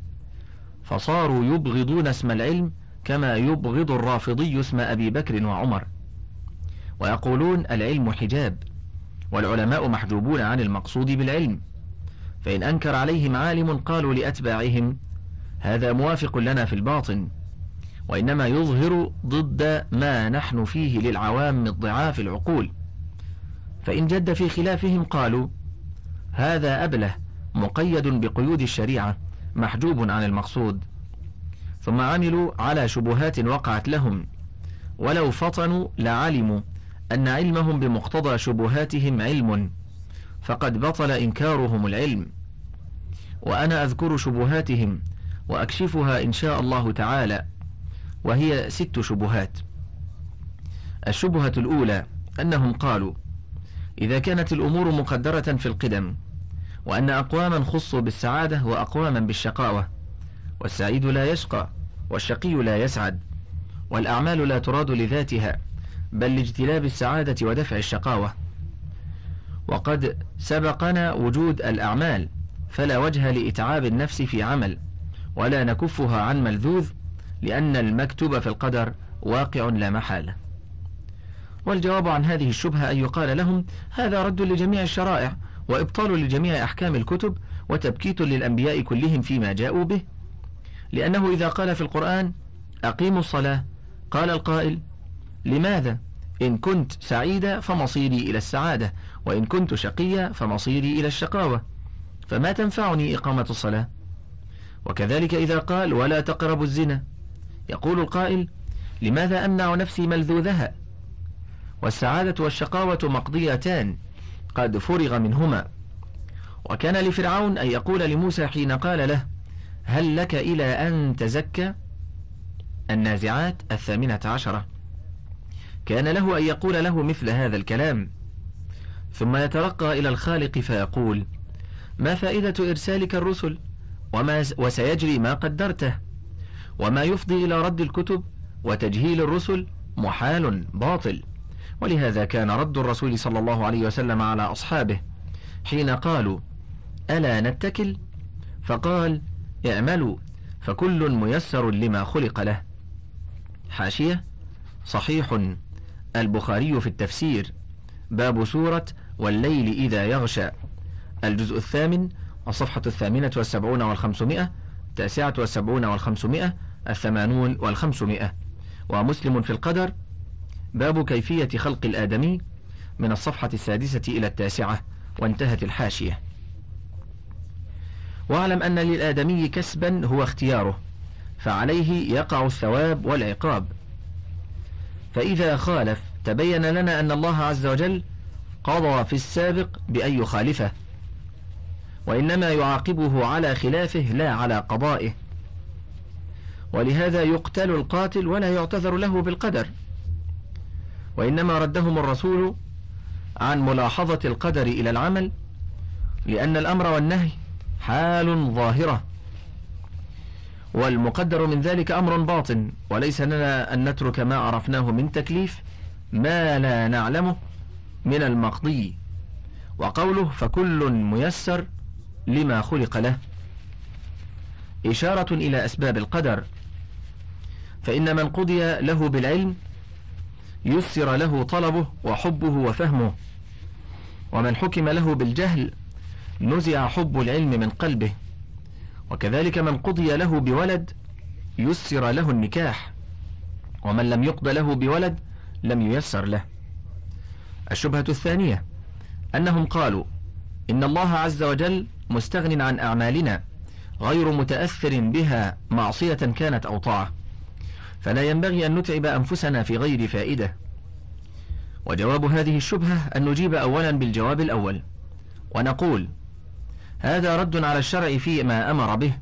فصاروا 0.83 1.45
يبغضون 1.45 2.07
اسم 2.07 2.31
العلم 2.31 2.73
كما 3.05 3.37
يبغض 3.37 3.91
الرافضي 3.91 4.61
اسم 4.61 4.81
أبي 4.81 5.11
بكر 5.11 5.47
وعمر. 5.47 5.87
ويقولون 7.01 7.67
العلم 7.71 8.13
حجاب 8.13 8.63
والعلماء 9.33 9.89
محجوبون 9.89 10.41
عن 10.41 10.61
المقصود 10.61 11.11
بالعلم. 11.11 11.61
فإن 12.41 12.63
أنكر 12.63 12.95
عليهم 12.95 13.37
عالم 13.37 13.77
قالوا 13.77 14.15
لأتباعهم 14.15 14.99
هذا 15.59 15.93
موافق 15.93 16.39
لنا 16.39 16.65
في 16.65 16.73
الباطن. 16.73 17.29
وإنما 18.09 18.47
يظهر 18.47 19.13
ضد 19.27 19.87
ما 19.93 20.29
نحن 20.29 20.65
فيه 20.65 20.99
للعوام 20.99 21.55
من 21.55 21.71
ضعاف 21.71 22.21
العقول. 22.21 22.73
فإن 23.83 24.07
جد 24.07 24.33
في 24.33 24.49
خلافهم 24.49 25.05
قالوا 25.05 25.49
هذا 26.33 26.85
أبله 26.85 27.15
مقيد 27.55 28.09
بقيود 28.09 28.61
الشريعة 28.61 29.17
محجوب 29.55 30.11
عن 30.11 30.25
المقصود. 30.25 30.85
ثم 31.83 32.01
عملوا 32.01 32.63
على 32.63 32.89
شبهات 32.89 33.39
وقعت 33.39 33.89
لهم. 33.89 34.27
ولو 34.99 35.31
فطنوا 35.31 35.89
لعلموا 35.99 36.61
أن 37.13 37.29
علمهم 37.29 37.81
بمقتضى 37.81 38.39
شبهاتهم 38.39 39.23
علم. 39.23 39.71
فقد 40.43 40.81
بطل 40.81 41.11
إنكارهم 41.11 41.87
العلم. 41.87 42.27
وأنا 43.43 43.85
أذكر 43.85 44.17
شبهاتهم 44.17 45.01
وأكشفها 45.49 46.23
إن 46.23 46.33
شاء 46.33 46.61
الله 46.61 46.93
تعالى 46.93 47.45
وهي 48.25 48.71
ست 48.71 49.01
شبهات. 49.01 49.59
الشبهة 51.09 51.53
الأولى 51.57 52.07
أنهم 52.41 52.73
قالوا 52.73 53.15
إذا 54.01 54.19
كانت 54.19 54.53
الأمور 54.53 54.91
مقدرة 54.91 55.41
في 55.41 55.67
القدم 55.67 56.15
وأن 56.87 57.11
أقواما 57.11 57.65
خصوا 57.65 58.01
بالسعادة 58.01 58.65
وأقواما 58.65 59.21
بالشقاوة 59.21 59.89
والسعيد 60.61 61.05
لا 61.05 61.31
يشقى 61.31 61.69
والشقي 62.11 62.55
لا 62.55 62.77
يسعد 62.77 63.21
والأعمال 63.91 64.49
لا 64.49 64.59
تراد 64.59 64.91
لذاتها 64.91 65.59
بل 66.13 66.37
لاجتلاب 66.37 66.85
السعادة 66.85 67.47
ودفع 67.47 67.77
الشقاوة. 67.77 68.35
وقد 69.69 70.17
سبقنا 70.39 71.13
وجود 71.13 71.63
الأعمال 71.63 72.29
فلا 72.69 72.99
وجه 72.99 73.31
لإتعاب 73.31 73.85
النفس 73.85 74.23
في 74.23 74.43
عمل 74.43 74.79
ولا 75.37 75.65
نكفها 75.65 76.21
عن 76.21 76.45
ملذوذ 76.45 76.89
لأن 77.43 77.77
المكتوب 77.77 78.39
في 78.39 78.47
القدر 78.47 78.93
واقع 79.23 79.69
لا 79.69 79.91
محالة 79.91 80.35
والجواب 81.67 82.09
عن 82.09 82.25
هذه 82.25 82.49
الشبهة 82.49 82.91
أن 82.91 82.97
يقال 82.97 83.37
لهم 83.37 83.65
هذا 83.91 84.23
رد 84.23 84.41
لجميع 84.43 84.83
الشرائع 84.83 85.37
وإبطال 85.69 86.13
لجميع 86.13 86.65
أحكام 86.65 86.95
الكتب 86.95 87.39
وتبكيت 87.69 88.21
للأنبياء 88.21 88.81
كلهم 88.81 89.23
فيما 89.23 89.53
جاءوا 89.53 89.85
به. 89.85 90.01
لأنه 90.93 91.31
إذا 91.33 91.49
قال 91.49 91.75
في 91.75 91.81
القرآن 91.81 92.33
أقيموا 92.85 93.21
الصلاة 93.21 93.65
قال 94.11 94.31
القائل 94.31 94.81
لماذا؟ 95.45 95.99
إن 96.43 96.59
كنت 96.59 96.93
سعيدا 97.01 97.61
فمصيري 97.61 98.17
إلى 98.17 98.39
السعادة 98.39 98.93
وإن 99.27 99.45
كنت 99.45 99.75
شقيا 99.75 100.33
فمصيري 100.33 101.01
إلى 101.01 101.07
الشقاوة. 101.07 101.63
فما 102.29 102.53
تنفعني 102.53 103.17
إقامة 103.17 103.47
الصلاة؟ 103.51 103.89
وكذلك 104.85 105.35
إذا 105.35 105.59
قال 105.59 105.93
ولا 105.93 106.21
تقربوا 106.21 106.65
الزنا. 106.65 107.05
يقول 107.69 108.01
القائل 108.01 108.49
لماذا 109.03 109.45
أمنع 109.45 109.75
نفسي 109.75 110.07
ملذوذها؟ 110.07 110.75
والسعادة 111.83 112.45
والشقاوة 112.45 112.99
مقضيتان 113.03 113.99
قد 114.55 114.79
فرغ 114.79 115.19
منهما. 115.19 115.69
وكان 116.71 116.97
لفرعون 116.97 117.59
أن 117.59 117.67
يقول 117.67 118.01
لموسى 118.01 118.47
حين 118.47 118.73
قال 118.73 119.09
له 119.09 119.27
هل 119.91 120.17
لك 120.17 120.35
إلى 120.35 120.65
أن 120.65 121.17
تزكى 121.17 121.75
النازعات 122.91 123.63
الثامنة 123.73 124.21
عشرة؟ 124.25 124.67
كان 125.87 126.09
له 126.09 126.39
أن 126.39 126.43
يقول 126.43 126.85
له 126.85 127.03
مثل 127.03 127.31
هذا 127.31 127.57
الكلام. 127.57 128.11
ثم 129.13 129.37
يترقى 129.37 129.99
إلى 129.99 130.09
الخالق 130.09 130.59
فيقول 130.59 131.27
ما 131.99 132.15
فائدة 132.15 132.71
إرسالك 132.71 133.15
الرسل؟ 133.15 133.59
وما 134.13 134.45
وسيجري 134.59 135.19
ما 135.19 135.35
قدرته. 135.35 135.95
وما 136.79 137.03
يفضي 137.03 137.45
إلى 137.45 137.63
رد 137.63 137.81
الكتب؟ 137.81 138.25
وتجهيل 138.65 139.21
الرسل 139.21 139.67
محال 139.97 140.65
باطل. 140.75 141.23
ولهذا 141.81 142.25
كان 142.25 142.51
رد 142.51 142.79
الرسول 142.79 143.19
صلى 143.19 143.39
الله 143.39 143.65
عليه 143.65 143.87
وسلم 143.87 144.23
على 144.23 144.43
أصحابه 144.43 145.01
حين 145.65 145.91
قالوا 145.91 146.41
ألا 147.11 147.41
نتكل؟ 147.41 147.97
فقال 148.63 149.23
اعملوا 149.67 150.17
فكل 150.61 151.11
ميسر 151.11 151.71
لما 151.71 152.05
خلق 152.05 152.41
له. 152.41 152.63
حاشية 153.71 154.25
صحيح 154.85 155.39
البخاري 156.17 156.81
في 156.81 156.87
التفسير. 156.87 157.53
باب 158.11 158.45
سورة 158.45 158.85
والليل 159.19 159.69
إذا 159.69 160.07
يغشى. 160.07 160.49
الجزء 161.25 161.57
الثامن 161.57 162.09
الصفحة 162.49 162.83
الثامنة 162.87 163.31
والسبعون 163.37 163.83
والخمسمائة 163.83 164.53
التاسعة 164.89 165.35
والسبعون 165.39 165.85
والخمسمائة 165.85 166.57
الثمانون 166.89 167.57
والخمسمائة. 167.61 168.35
ومسلم 168.89 169.43
في 169.43 169.51
القدر. 169.51 169.93
باب 170.75 171.05
كيفية 171.05 171.59
خلق 171.59 171.87
الآدمي 171.87 172.41
من 172.99 173.13
الصفحة 173.13 173.51
السادسة 173.55 174.03
إلى 174.09 174.27
التاسعة 174.27 174.81
وانتهت 175.19 175.63
الحاشية. 175.63 176.21
واعلم 178.31 178.63
أن 178.63 178.79
للآدمي 178.79 179.49
كسبا 179.49 180.07
هو 180.07 180.23
اختياره 180.23 180.79
فعليه 181.39 182.15
يقع 182.15 182.47
الثواب 182.47 183.07
والعقاب. 183.07 183.67
فإذا 185.15 185.57
خالف 185.57 186.01
تبين 186.25 186.67
لنا 186.67 187.01
أن 187.01 187.13
الله 187.13 187.37
عز 187.37 187.67
وجل 187.67 188.03
قضى 188.65 189.05
في 189.05 189.13
السابق 189.13 189.69
بأن 189.89 190.19
يخالفه 190.23 190.71
وإنما 192.07 192.51
يعاقبه 192.51 193.27
على 193.27 193.55
خلافه 193.55 194.01
لا 194.01 194.33
على 194.33 194.59
قضائه. 194.69 195.15
ولهذا 196.73 197.23
يقتل 197.23 197.71
القاتل 197.71 198.27
ولا 198.27 198.55
يعتذر 198.55 198.97
له 198.97 199.23
بالقدر. 199.23 199.67
وإنما 201.17 201.59
ردهم 201.59 201.99
الرسول 201.99 202.55
عن 203.37 203.67
ملاحظة 203.67 204.19
القدر 204.25 204.63
إلى 204.63 204.91
العمل 204.91 205.33
لأن 206.27 206.57
الأمر 206.57 206.87
والنهي 206.87 207.31
حال 207.81 208.55
ظاهرة. 208.55 209.05
والمقدر 210.75 211.47
من 211.47 211.61
ذلك 211.61 211.91
أمر 211.91 212.17
باطن 212.17 212.73
وليس 212.91 213.21
لنا 213.21 213.75
أن 213.75 213.89
نترك 213.89 214.21
ما 214.21 214.37
عرفناه 214.37 214.81
من 214.81 215.13
تكليف 215.13 215.63
ما 216.13 216.59
لا 216.59 216.89
نعلمه 216.89 217.37
من 218.05 218.23
المقضي. 218.23 218.95
وقوله 219.79 220.29
فكل 220.29 220.93
ميسر 220.93 221.65
لما 222.27 222.61
خلق 222.61 222.97
له. 222.97 223.19
إشارة 224.87 225.35
إلى 225.35 225.65
أسباب 225.65 225.97
القدر. 225.97 226.45
فإن 227.83 228.17
من 228.17 228.29
قضي 228.29 228.81
له 228.81 229.09
بالعلم 229.09 229.57
يسر 230.65 231.17
له 231.17 231.43
طلبه 231.43 231.87
وحبه 232.05 232.49
وفهمه. 232.49 233.15
ومن 234.33 234.57
حكم 234.57 234.89
له 234.89 235.15
بالجهل 235.15 235.73
نزع 236.41 236.89
حب 236.89 237.21
العلم 237.21 237.51
من 237.51 237.69
قلبه 237.69 238.13
وكذلك 239.11 239.59
من 239.59 239.77
قضي 239.79 240.17
له 240.17 240.41
بولد 240.41 240.91
يسر 241.59 242.11
له 242.11 242.31
النكاح 242.31 242.93
ومن 243.83 244.11
لم 244.11 244.25
يقض 244.25 244.49
له 244.49 244.75
بولد 244.75 245.21
لم 245.63 245.93
ييسر 245.93 246.25
له. 246.25 246.45
الشبهة 247.71 248.05
الثانية 248.09 248.65
أنهم 249.35 249.67
قالوا 249.67 250.05
إن 250.71 250.85
الله 250.85 251.11
عز 251.11 251.43
وجل 251.43 251.87
مستغن 252.11 252.61
عن 252.61 252.79
أعمالنا 252.79 253.43
غير 254.01 254.33
متأثر 254.33 255.01
بها 255.01 255.57
معصية 255.71 256.15
كانت 256.15 256.67
أو 256.67 256.79
طاعة 256.79 257.13
فلا 258.01 258.31
ينبغي 258.31 258.67
أن 258.67 258.75
نتعب 258.75 259.07
أنفسنا 259.07 259.63
في 259.63 259.77
غير 259.77 260.09
فائدة. 260.09 260.57
وجواب 261.87 262.25
هذه 262.25 262.57
الشبهة 262.57 263.09
أن 263.17 263.25
نجيب 263.25 263.55
أولا 263.55 263.91
بالجواب 263.91 264.41
الأول 264.41 264.83
ونقول 265.55 266.09
هذا 267.01 267.37
رد 267.37 267.65
على 267.65 267.79
الشرع 267.79 268.19
فيما 268.19 268.71
أمر 268.71 268.97
به. 268.97 269.13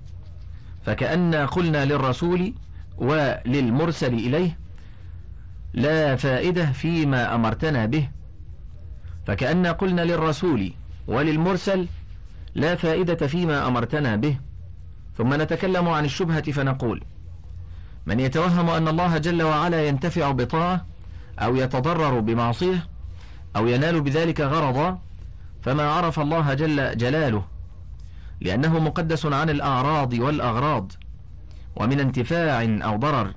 فكأن 0.87 1.35
قلنا 1.35 1.85
للرسول 1.85 2.55
وللمرسل 2.99 4.15
إليه 4.15 4.59
لا 5.73 6.17
فائدة 6.17 6.67
فيما 6.67 7.35
أمرتنا 7.35 7.87
به. 7.87 8.09
فكأن 9.27 9.67
قلنا 9.67 10.03
للرسول 10.03 10.73
وللمرسل 11.07 11.87
لا 12.55 12.75
فائدة 12.75 13.27
فيما 13.27 13.67
أمرتنا 13.69 14.17
به. 14.17 14.37
ثم 15.19 15.43
نتكلم 15.43 15.89
عن 15.89 16.05
الشبهة 16.05 16.53
فنقول 16.53 17.03
من 18.07 18.21
يتوهم 18.21 18.71
أن 18.71 18.89
الله 18.89 19.19
جل 19.19 19.43
وعلا 19.43 19.89
ينتفع 19.89 20.31
بطاعة 20.31 20.87
أو 21.39 21.57
يتضرر 21.57 22.21
بمعصية 22.21 22.87
أو 23.57 23.67
ينال 23.67 24.01
بذلك 24.01 24.41
غرضا 24.41 24.99
فما 25.63 25.91
عرف 25.91 26.21
الله 26.21 26.55
جل 26.55 26.97
جلاله. 26.97 27.45
لأنه 28.41 28.79
مقدس 28.79 29.27
عن 29.27 29.51
الأعراض 29.51 30.13
والأغراض 30.13 30.93
ومن 31.77 32.01
انتفاع 32.01 32.63
أو 32.63 32.97
ضرر 32.97 33.35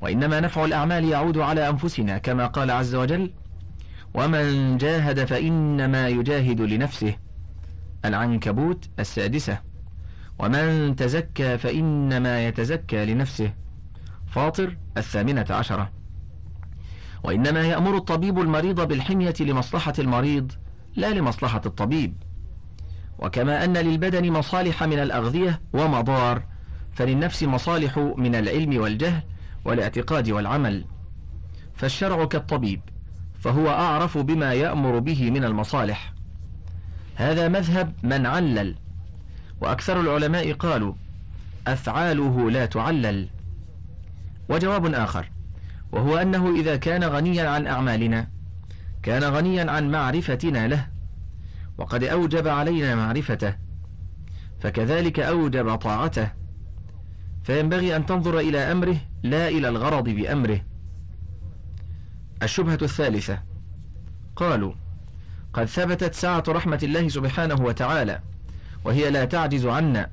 وإنما 0.00 0.40
نفع 0.40 0.64
الأعمال 0.64 1.04
يعود 1.04 1.38
على 1.38 1.68
أنفسنا 1.68 2.18
كما 2.18 2.46
قال 2.46 2.70
عز 2.70 2.94
وجل 2.94 3.30
ومن 4.14 4.76
جاهد 4.76 5.24
فإنما 5.24 6.08
يجاهد 6.08 6.60
لنفسه 6.60 7.14
العنكبوت 8.04 8.88
السادسة. 8.98 9.58
ومن 10.38 10.96
تزكى 10.96 11.58
فإنما 11.58 12.46
يتزكى 12.46 13.06
لنفسه 13.06 13.52
فاطر 14.26 14.76
الثامنة 14.96 15.46
عشرة. 15.50 15.90
وإنما 17.22 17.60
يأمر 17.60 17.96
الطبيب 17.96 18.38
المريض 18.38 18.80
بالحمية 18.88 19.34
لمصلحة 19.40 19.92
المريض 19.98 20.52
لا 20.96 21.12
لمصلحة 21.14 21.62
الطبيب. 21.66 22.14
وكما 23.18 23.64
أن 23.64 23.76
للبدن 23.76 24.32
مصالح 24.32 24.82
من 24.82 24.98
الأغذية 24.98 25.60
ومضار 25.72 26.42
فللنفس 26.94 27.42
مصالح 27.42 27.98
من 27.98 28.34
العلم 28.34 28.80
والجهل 28.80 29.22
والاعتقاد 29.64 30.30
والعمل. 30.30 30.84
فالشرع 31.74 32.24
كالطبيب 32.24 32.80
فهو 33.40 33.68
أعرف 33.68 34.18
بما 34.18 34.52
يأمر 34.52 34.98
به 34.98 35.30
من 35.30 35.44
المصالح. 35.44 36.12
هذا 37.14 37.48
مذهب 37.48 37.92
من 38.02 38.26
علل. 38.26 38.74
وأكثر 39.60 40.00
العلماء 40.00 40.52
قالوا 40.52 40.94
أفعاله 41.66 42.50
لا 42.50 42.66
تعلل. 42.66 43.28
وجواب 44.48 44.94
آخر 44.94 45.30
وهو 45.92 46.16
أنه 46.16 46.54
إذا 46.60 46.76
كان 46.76 47.04
غنيا 47.04 47.48
عن 47.48 47.66
أعمالنا 47.66 48.28
كان 49.02 49.24
غنيا 49.24 49.70
عن 49.70 49.90
معرفتنا 49.90 50.68
له. 50.68 50.97
وقد 51.78 52.04
أوجب 52.04 52.48
علينا 52.48 52.94
معرفته 52.94 53.54
فكذلك 54.60 55.20
أوجب 55.20 55.74
طاعته. 55.74 56.32
فينبغي 57.42 57.96
أن 57.96 58.06
تنظر 58.06 58.38
إلى 58.38 58.58
أمره 58.58 58.96
لا 59.22 59.48
إلى 59.48 59.68
الغرض 59.68 60.08
بأمره. 60.08 60.60
الشبهة 62.42 62.78
الثالثة. 62.82 63.42
قالوا 64.36 64.72
قد 65.52 65.64
ثبتت 65.64 66.14
سعة 66.14 66.44
رحمة 66.48 66.78
الله 66.82 67.08
سبحانه 67.08 67.54
وتعالى 67.54 68.20
وهي 68.84 69.10
لا 69.10 69.24
تعجز 69.24 69.66
عنا 69.66 70.10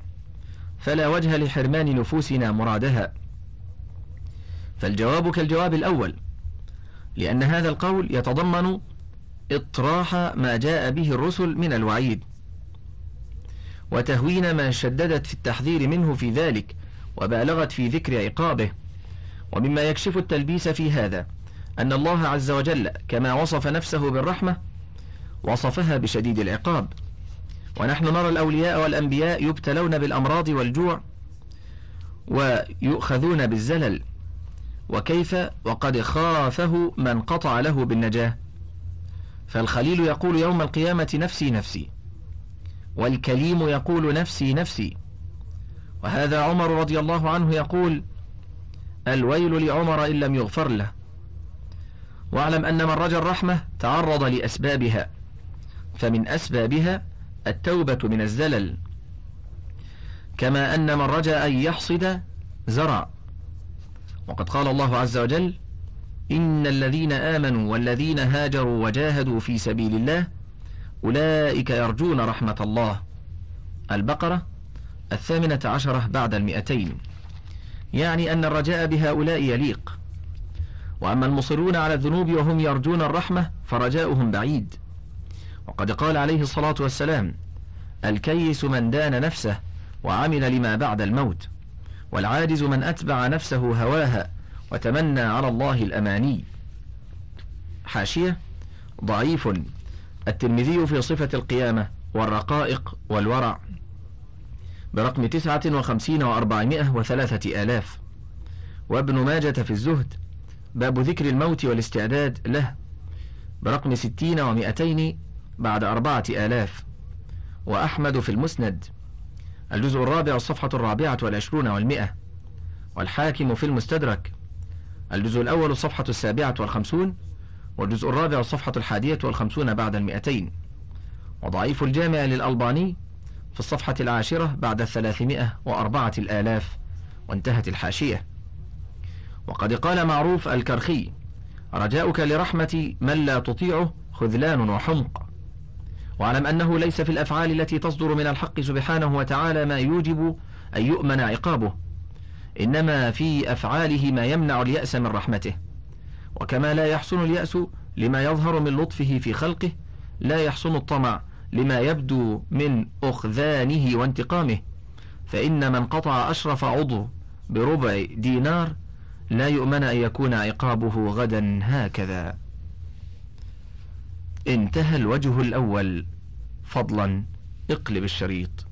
فلا 0.78 1.08
وجه 1.08 1.36
لحرمان 1.36 1.96
نفوسنا 1.96 2.52
مرادها. 2.52 3.12
فالجواب 4.78 5.30
كالجواب 5.30 5.74
الأول 5.74 6.16
لأن 7.16 7.42
هذا 7.42 7.68
القول 7.68 8.14
يتضمن 8.14 8.80
إطراح 9.52 10.14
ما 10.14 10.56
جاء 10.56 10.90
به 10.90 11.10
الرسل 11.12 11.58
من 11.58 11.72
الوعيد. 11.72 12.24
وتهوين 13.90 14.54
ما 14.54 14.70
شددت 14.70 15.26
في 15.26 15.34
التحذير 15.34 15.88
منه 15.88 16.14
في 16.14 16.30
ذلك 16.30 16.76
وبالغت 17.16 17.72
في 17.72 17.88
ذكر 17.88 18.24
عقابه. 18.24 18.70
ومما 19.52 19.80
يكشف 19.82 20.16
التلبيس 20.16 20.68
في 20.68 20.90
هذا 20.90 21.26
أن 21.78 21.92
الله 21.92 22.28
عز 22.28 22.50
وجل 22.50 22.90
كما 23.08 23.32
وصف 23.32 23.66
نفسه 23.66 24.10
بالرحمة 24.10 24.56
وصفها 25.42 25.96
بشديد 25.96 26.38
العقاب. 26.38 26.92
ونحن 27.80 28.04
نرى 28.04 28.28
الأولياء 28.28 28.82
والأنبياء 28.82 29.44
يبتلون 29.44 29.98
بالأمراض 29.98 30.48
والجوع 30.48 31.00
ويؤخذون 32.28 33.46
بالزلل 33.46 34.02
وكيف 34.88 35.36
وقد 35.64 36.00
خافه 36.00 36.92
من 36.96 37.20
قطع 37.20 37.60
له 37.60 37.84
بالنجاة. 37.84 38.36
فالخليل 39.46 40.00
يقول 40.00 40.36
يوم 40.36 40.62
القيامة 40.62 41.08
نفسي 41.14 41.50
نفسي 41.50 41.90
والكليم 42.96 43.68
يقول 43.68 44.14
نفسي 44.14 44.54
نفسي. 44.54 44.96
وهذا 46.02 46.42
عمر 46.42 46.70
رضي 46.70 46.98
الله 46.98 47.30
عنه 47.30 47.54
يقول 47.54 48.04
الويل 49.08 49.66
لعمر 49.66 50.06
إن 50.06 50.20
لم 50.20 50.34
يغفر 50.34 50.68
له. 50.68 50.92
واعلم 52.32 52.64
أن 52.64 52.84
من 52.84 52.90
رجى 52.90 53.18
الرحمة 53.18 53.64
تعرض 53.78 54.22
لأسبابها 54.22 55.10
فمن 55.94 56.28
أسبابها 56.28 57.02
التوبة 57.46 57.98
من 58.08 58.20
الزلل. 58.20 58.76
كما 60.38 60.74
أن 60.74 60.98
من 60.98 61.04
رجا 61.04 61.46
أن 61.46 61.52
يحصد 61.52 62.20
زرع. 62.66 63.08
وقد 64.28 64.48
قال 64.48 64.68
الله 64.68 64.96
عز 64.96 65.18
وجل 65.18 65.54
إن 66.30 66.66
الذين 66.66 67.12
آمنوا 67.12 67.72
والذين 67.72 68.18
هاجروا 68.18 68.86
وجاهدوا 68.86 69.40
في 69.40 69.58
سبيل 69.58 69.94
الله 69.94 70.26
أولئك 71.04 71.70
يرجون 71.70 72.20
رحمة 72.20 72.56
الله. 72.60 73.02
البقرة 73.92 74.46
الثامنة 75.12 75.60
عشرة 75.64 76.06
بعد 76.06 76.34
المئتين. 76.34 76.98
يعني 77.92 78.32
أن 78.32 78.44
الرجاء 78.44 78.86
بهؤلاء 78.86 79.42
يليق. 79.42 79.98
وأما 81.00 81.26
المصرون 81.26 81.76
على 81.76 81.94
الذنوب 81.94 82.30
وهم 82.30 82.60
يرجون 82.60 83.02
الرحمة 83.02 83.50
فرجاؤهم 83.64 84.30
بعيد. 84.30 84.74
وقد 85.66 85.90
قال 85.90 86.16
عليه 86.16 86.40
الصلاة 86.40 86.74
والسلام 86.80 87.34
الكيس 88.04 88.64
من 88.64 88.90
دان 88.90 89.20
نفسه 89.20 89.60
وعمل 90.04 90.56
لما 90.56 90.76
بعد 90.76 91.00
الموت 91.00 91.48
والعاجز 92.12 92.62
من 92.62 92.82
أتبع 92.82 93.26
نفسه 93.26 93.82
هواها. 93.82 94.35
وتمنى 94.72 95.20
على 95.20 95.48
الله 95.48 95.82
الأماني. 95.82 96.44
حاشية. 97.84 98.38
ضعيف. 99.04 99.48
الترمذي 100.28 100.86
في 100.86 101.02
صفة 101.02 101.28
القيامة 101.34 101.88
والرقائق 102.14 102.98
والورع. 103.08 103.60
برقم 104.94 105.26
تسعة 105.26 105.60
وخمسين 105.66 106.22
وأربعمائة 106.22 106.90
وثلاثة 106.90 107.62
آلاف. 107.62 107.98
وابن 108.88 109.14
ماجة 109.14 109.62
في 109.62 109.70
الزهد. 109.70 110.14
باب 110.74 110.98
ذكر 110.98 111.28
الموت 111.28 111.64
والاستعداد 111.64 112.38
له. 112.46 112.74
برقم 113.62 113.94
ستين 113.94 114.40
ومائتين 114.40 115.18
بعد 115.58 115.84
أربعة 115.84 116.24
آلاف. 116.30 116.84
وأحمد 117.66 118.20
في 118.20 118.28
المسند. 118.28 118.84
الجزء 119.72 120.02
الرابع 120.02 120.36
الصفحة 120.36 120.68
الرابعة 120.74 121.18
والعشرون 121.22 121.68
والمئة 121.68 122.14
والحاكم 122.96 123.54
في 123.54 123.66
المستدرك. 123.66 124.35
الجزء 125.12 125.40
الأول 125.40 125.70
الصفحة 125.70 126.04
السابعة 126.08 126.54
والخمسون 126.60 127.16
والجزء 127.78 128.08
الرابع 128.08 128.40
الصفحة 128.40 128.72
الحادية 128.76 129.18
والخمسون 129.24 129.74
بعد 129.74 129.96
المئتين. 129.96 130.52
وضعيف 131.42 131.82
الجامع 131.82 132.24
للألباني 132.24 132.96
في 133.54 133.60
الصفحة 133.60 133.94
العاشرة 134.00 134.56
بعد 134.58 134.80
الثلاثمائة 134.80 135.58
وأربعة 135.64 136.12
الآلاف 136.18 136.78
وانتهت 137.28 137.68
الحاشية. 137.68 138.26
وقد 139.46 139.72
قال 139.72 140.06
معروف 140.06 140.48
الكرخي 140.48 141.12
رجاؤك 141.74 142.20
لرحمة 142.20 142.94
من 143.00 143.26
لا 143.26 143.38
تطيعه 143.38 143.94
خذلان 144.12 144.70
وحمق. 144.70 145.22
واعلم 146.18 146.46
أنه 146.46 146.78
ليس 146.78 147.00
في 147.00 147.12
الأفعال 147.12 147.60
التي 147.60 147.78
تصدر 147.78 148.14
من 148.14 148.26
الحق 148.26 148.60
سبحانه 148.60 149.16
وتعالى 149.16 149.64
ما 149.64 149.78
يوجب 149.78 150.36
أن 150.76 150.86
يؤمن 150.86 151.20
عقابه. 151.20 151.85
إنما 152.60 153.10
في 153.10 153.52
أفعاله 153.52 154.12
ما 154.12 154.26
يمنع 154.26 154.62
اليأس 154.62 154.94
من 154.94 155.06
رحمته. 155.06 155.54
وكما 156.34 156.74
لا 156.74 156.86
يحسن 156.86 157.24
اليأس 157.24 157.58
لما 157.96 158.24
يظهر 158.24 158.60
من 158.60 158.76
لطفه 158.76 159.18
في 159.18 159.32
خلقه 159.32 159.72
لا 160.20 160.36
يحسن 160.36 160.76
الطمع 160.76 161.20
لما 161.52 161.80
يبدو 161.80 162.42
من 162.50 162.86
أخذانه 163.02 163.96
وانتقامه. 163.96 164.58
فإن 165.26 165.72
من 165.72 165.86
قطع 165.86 166.30
أشرف 166.30 166.64
عضو 166.64 167.08
بربع 167.50 168.04
دينار 168.16 168.74
لا 169.30 169.48
يؤمن 169.48 169.82
أن 169.82 169.96
يكون 169.96 170.34
عقابه 170.34 171.08
غدا 171.08 171.60
هكذا. 171.62 172.38
انتهى 174.48 174.96
الوجه 174.96 175.40
الأول. 175.40 176.06
فضلا 176.64 177.22
اقلب 177.70 178.04
الشريط. 178.04 178.65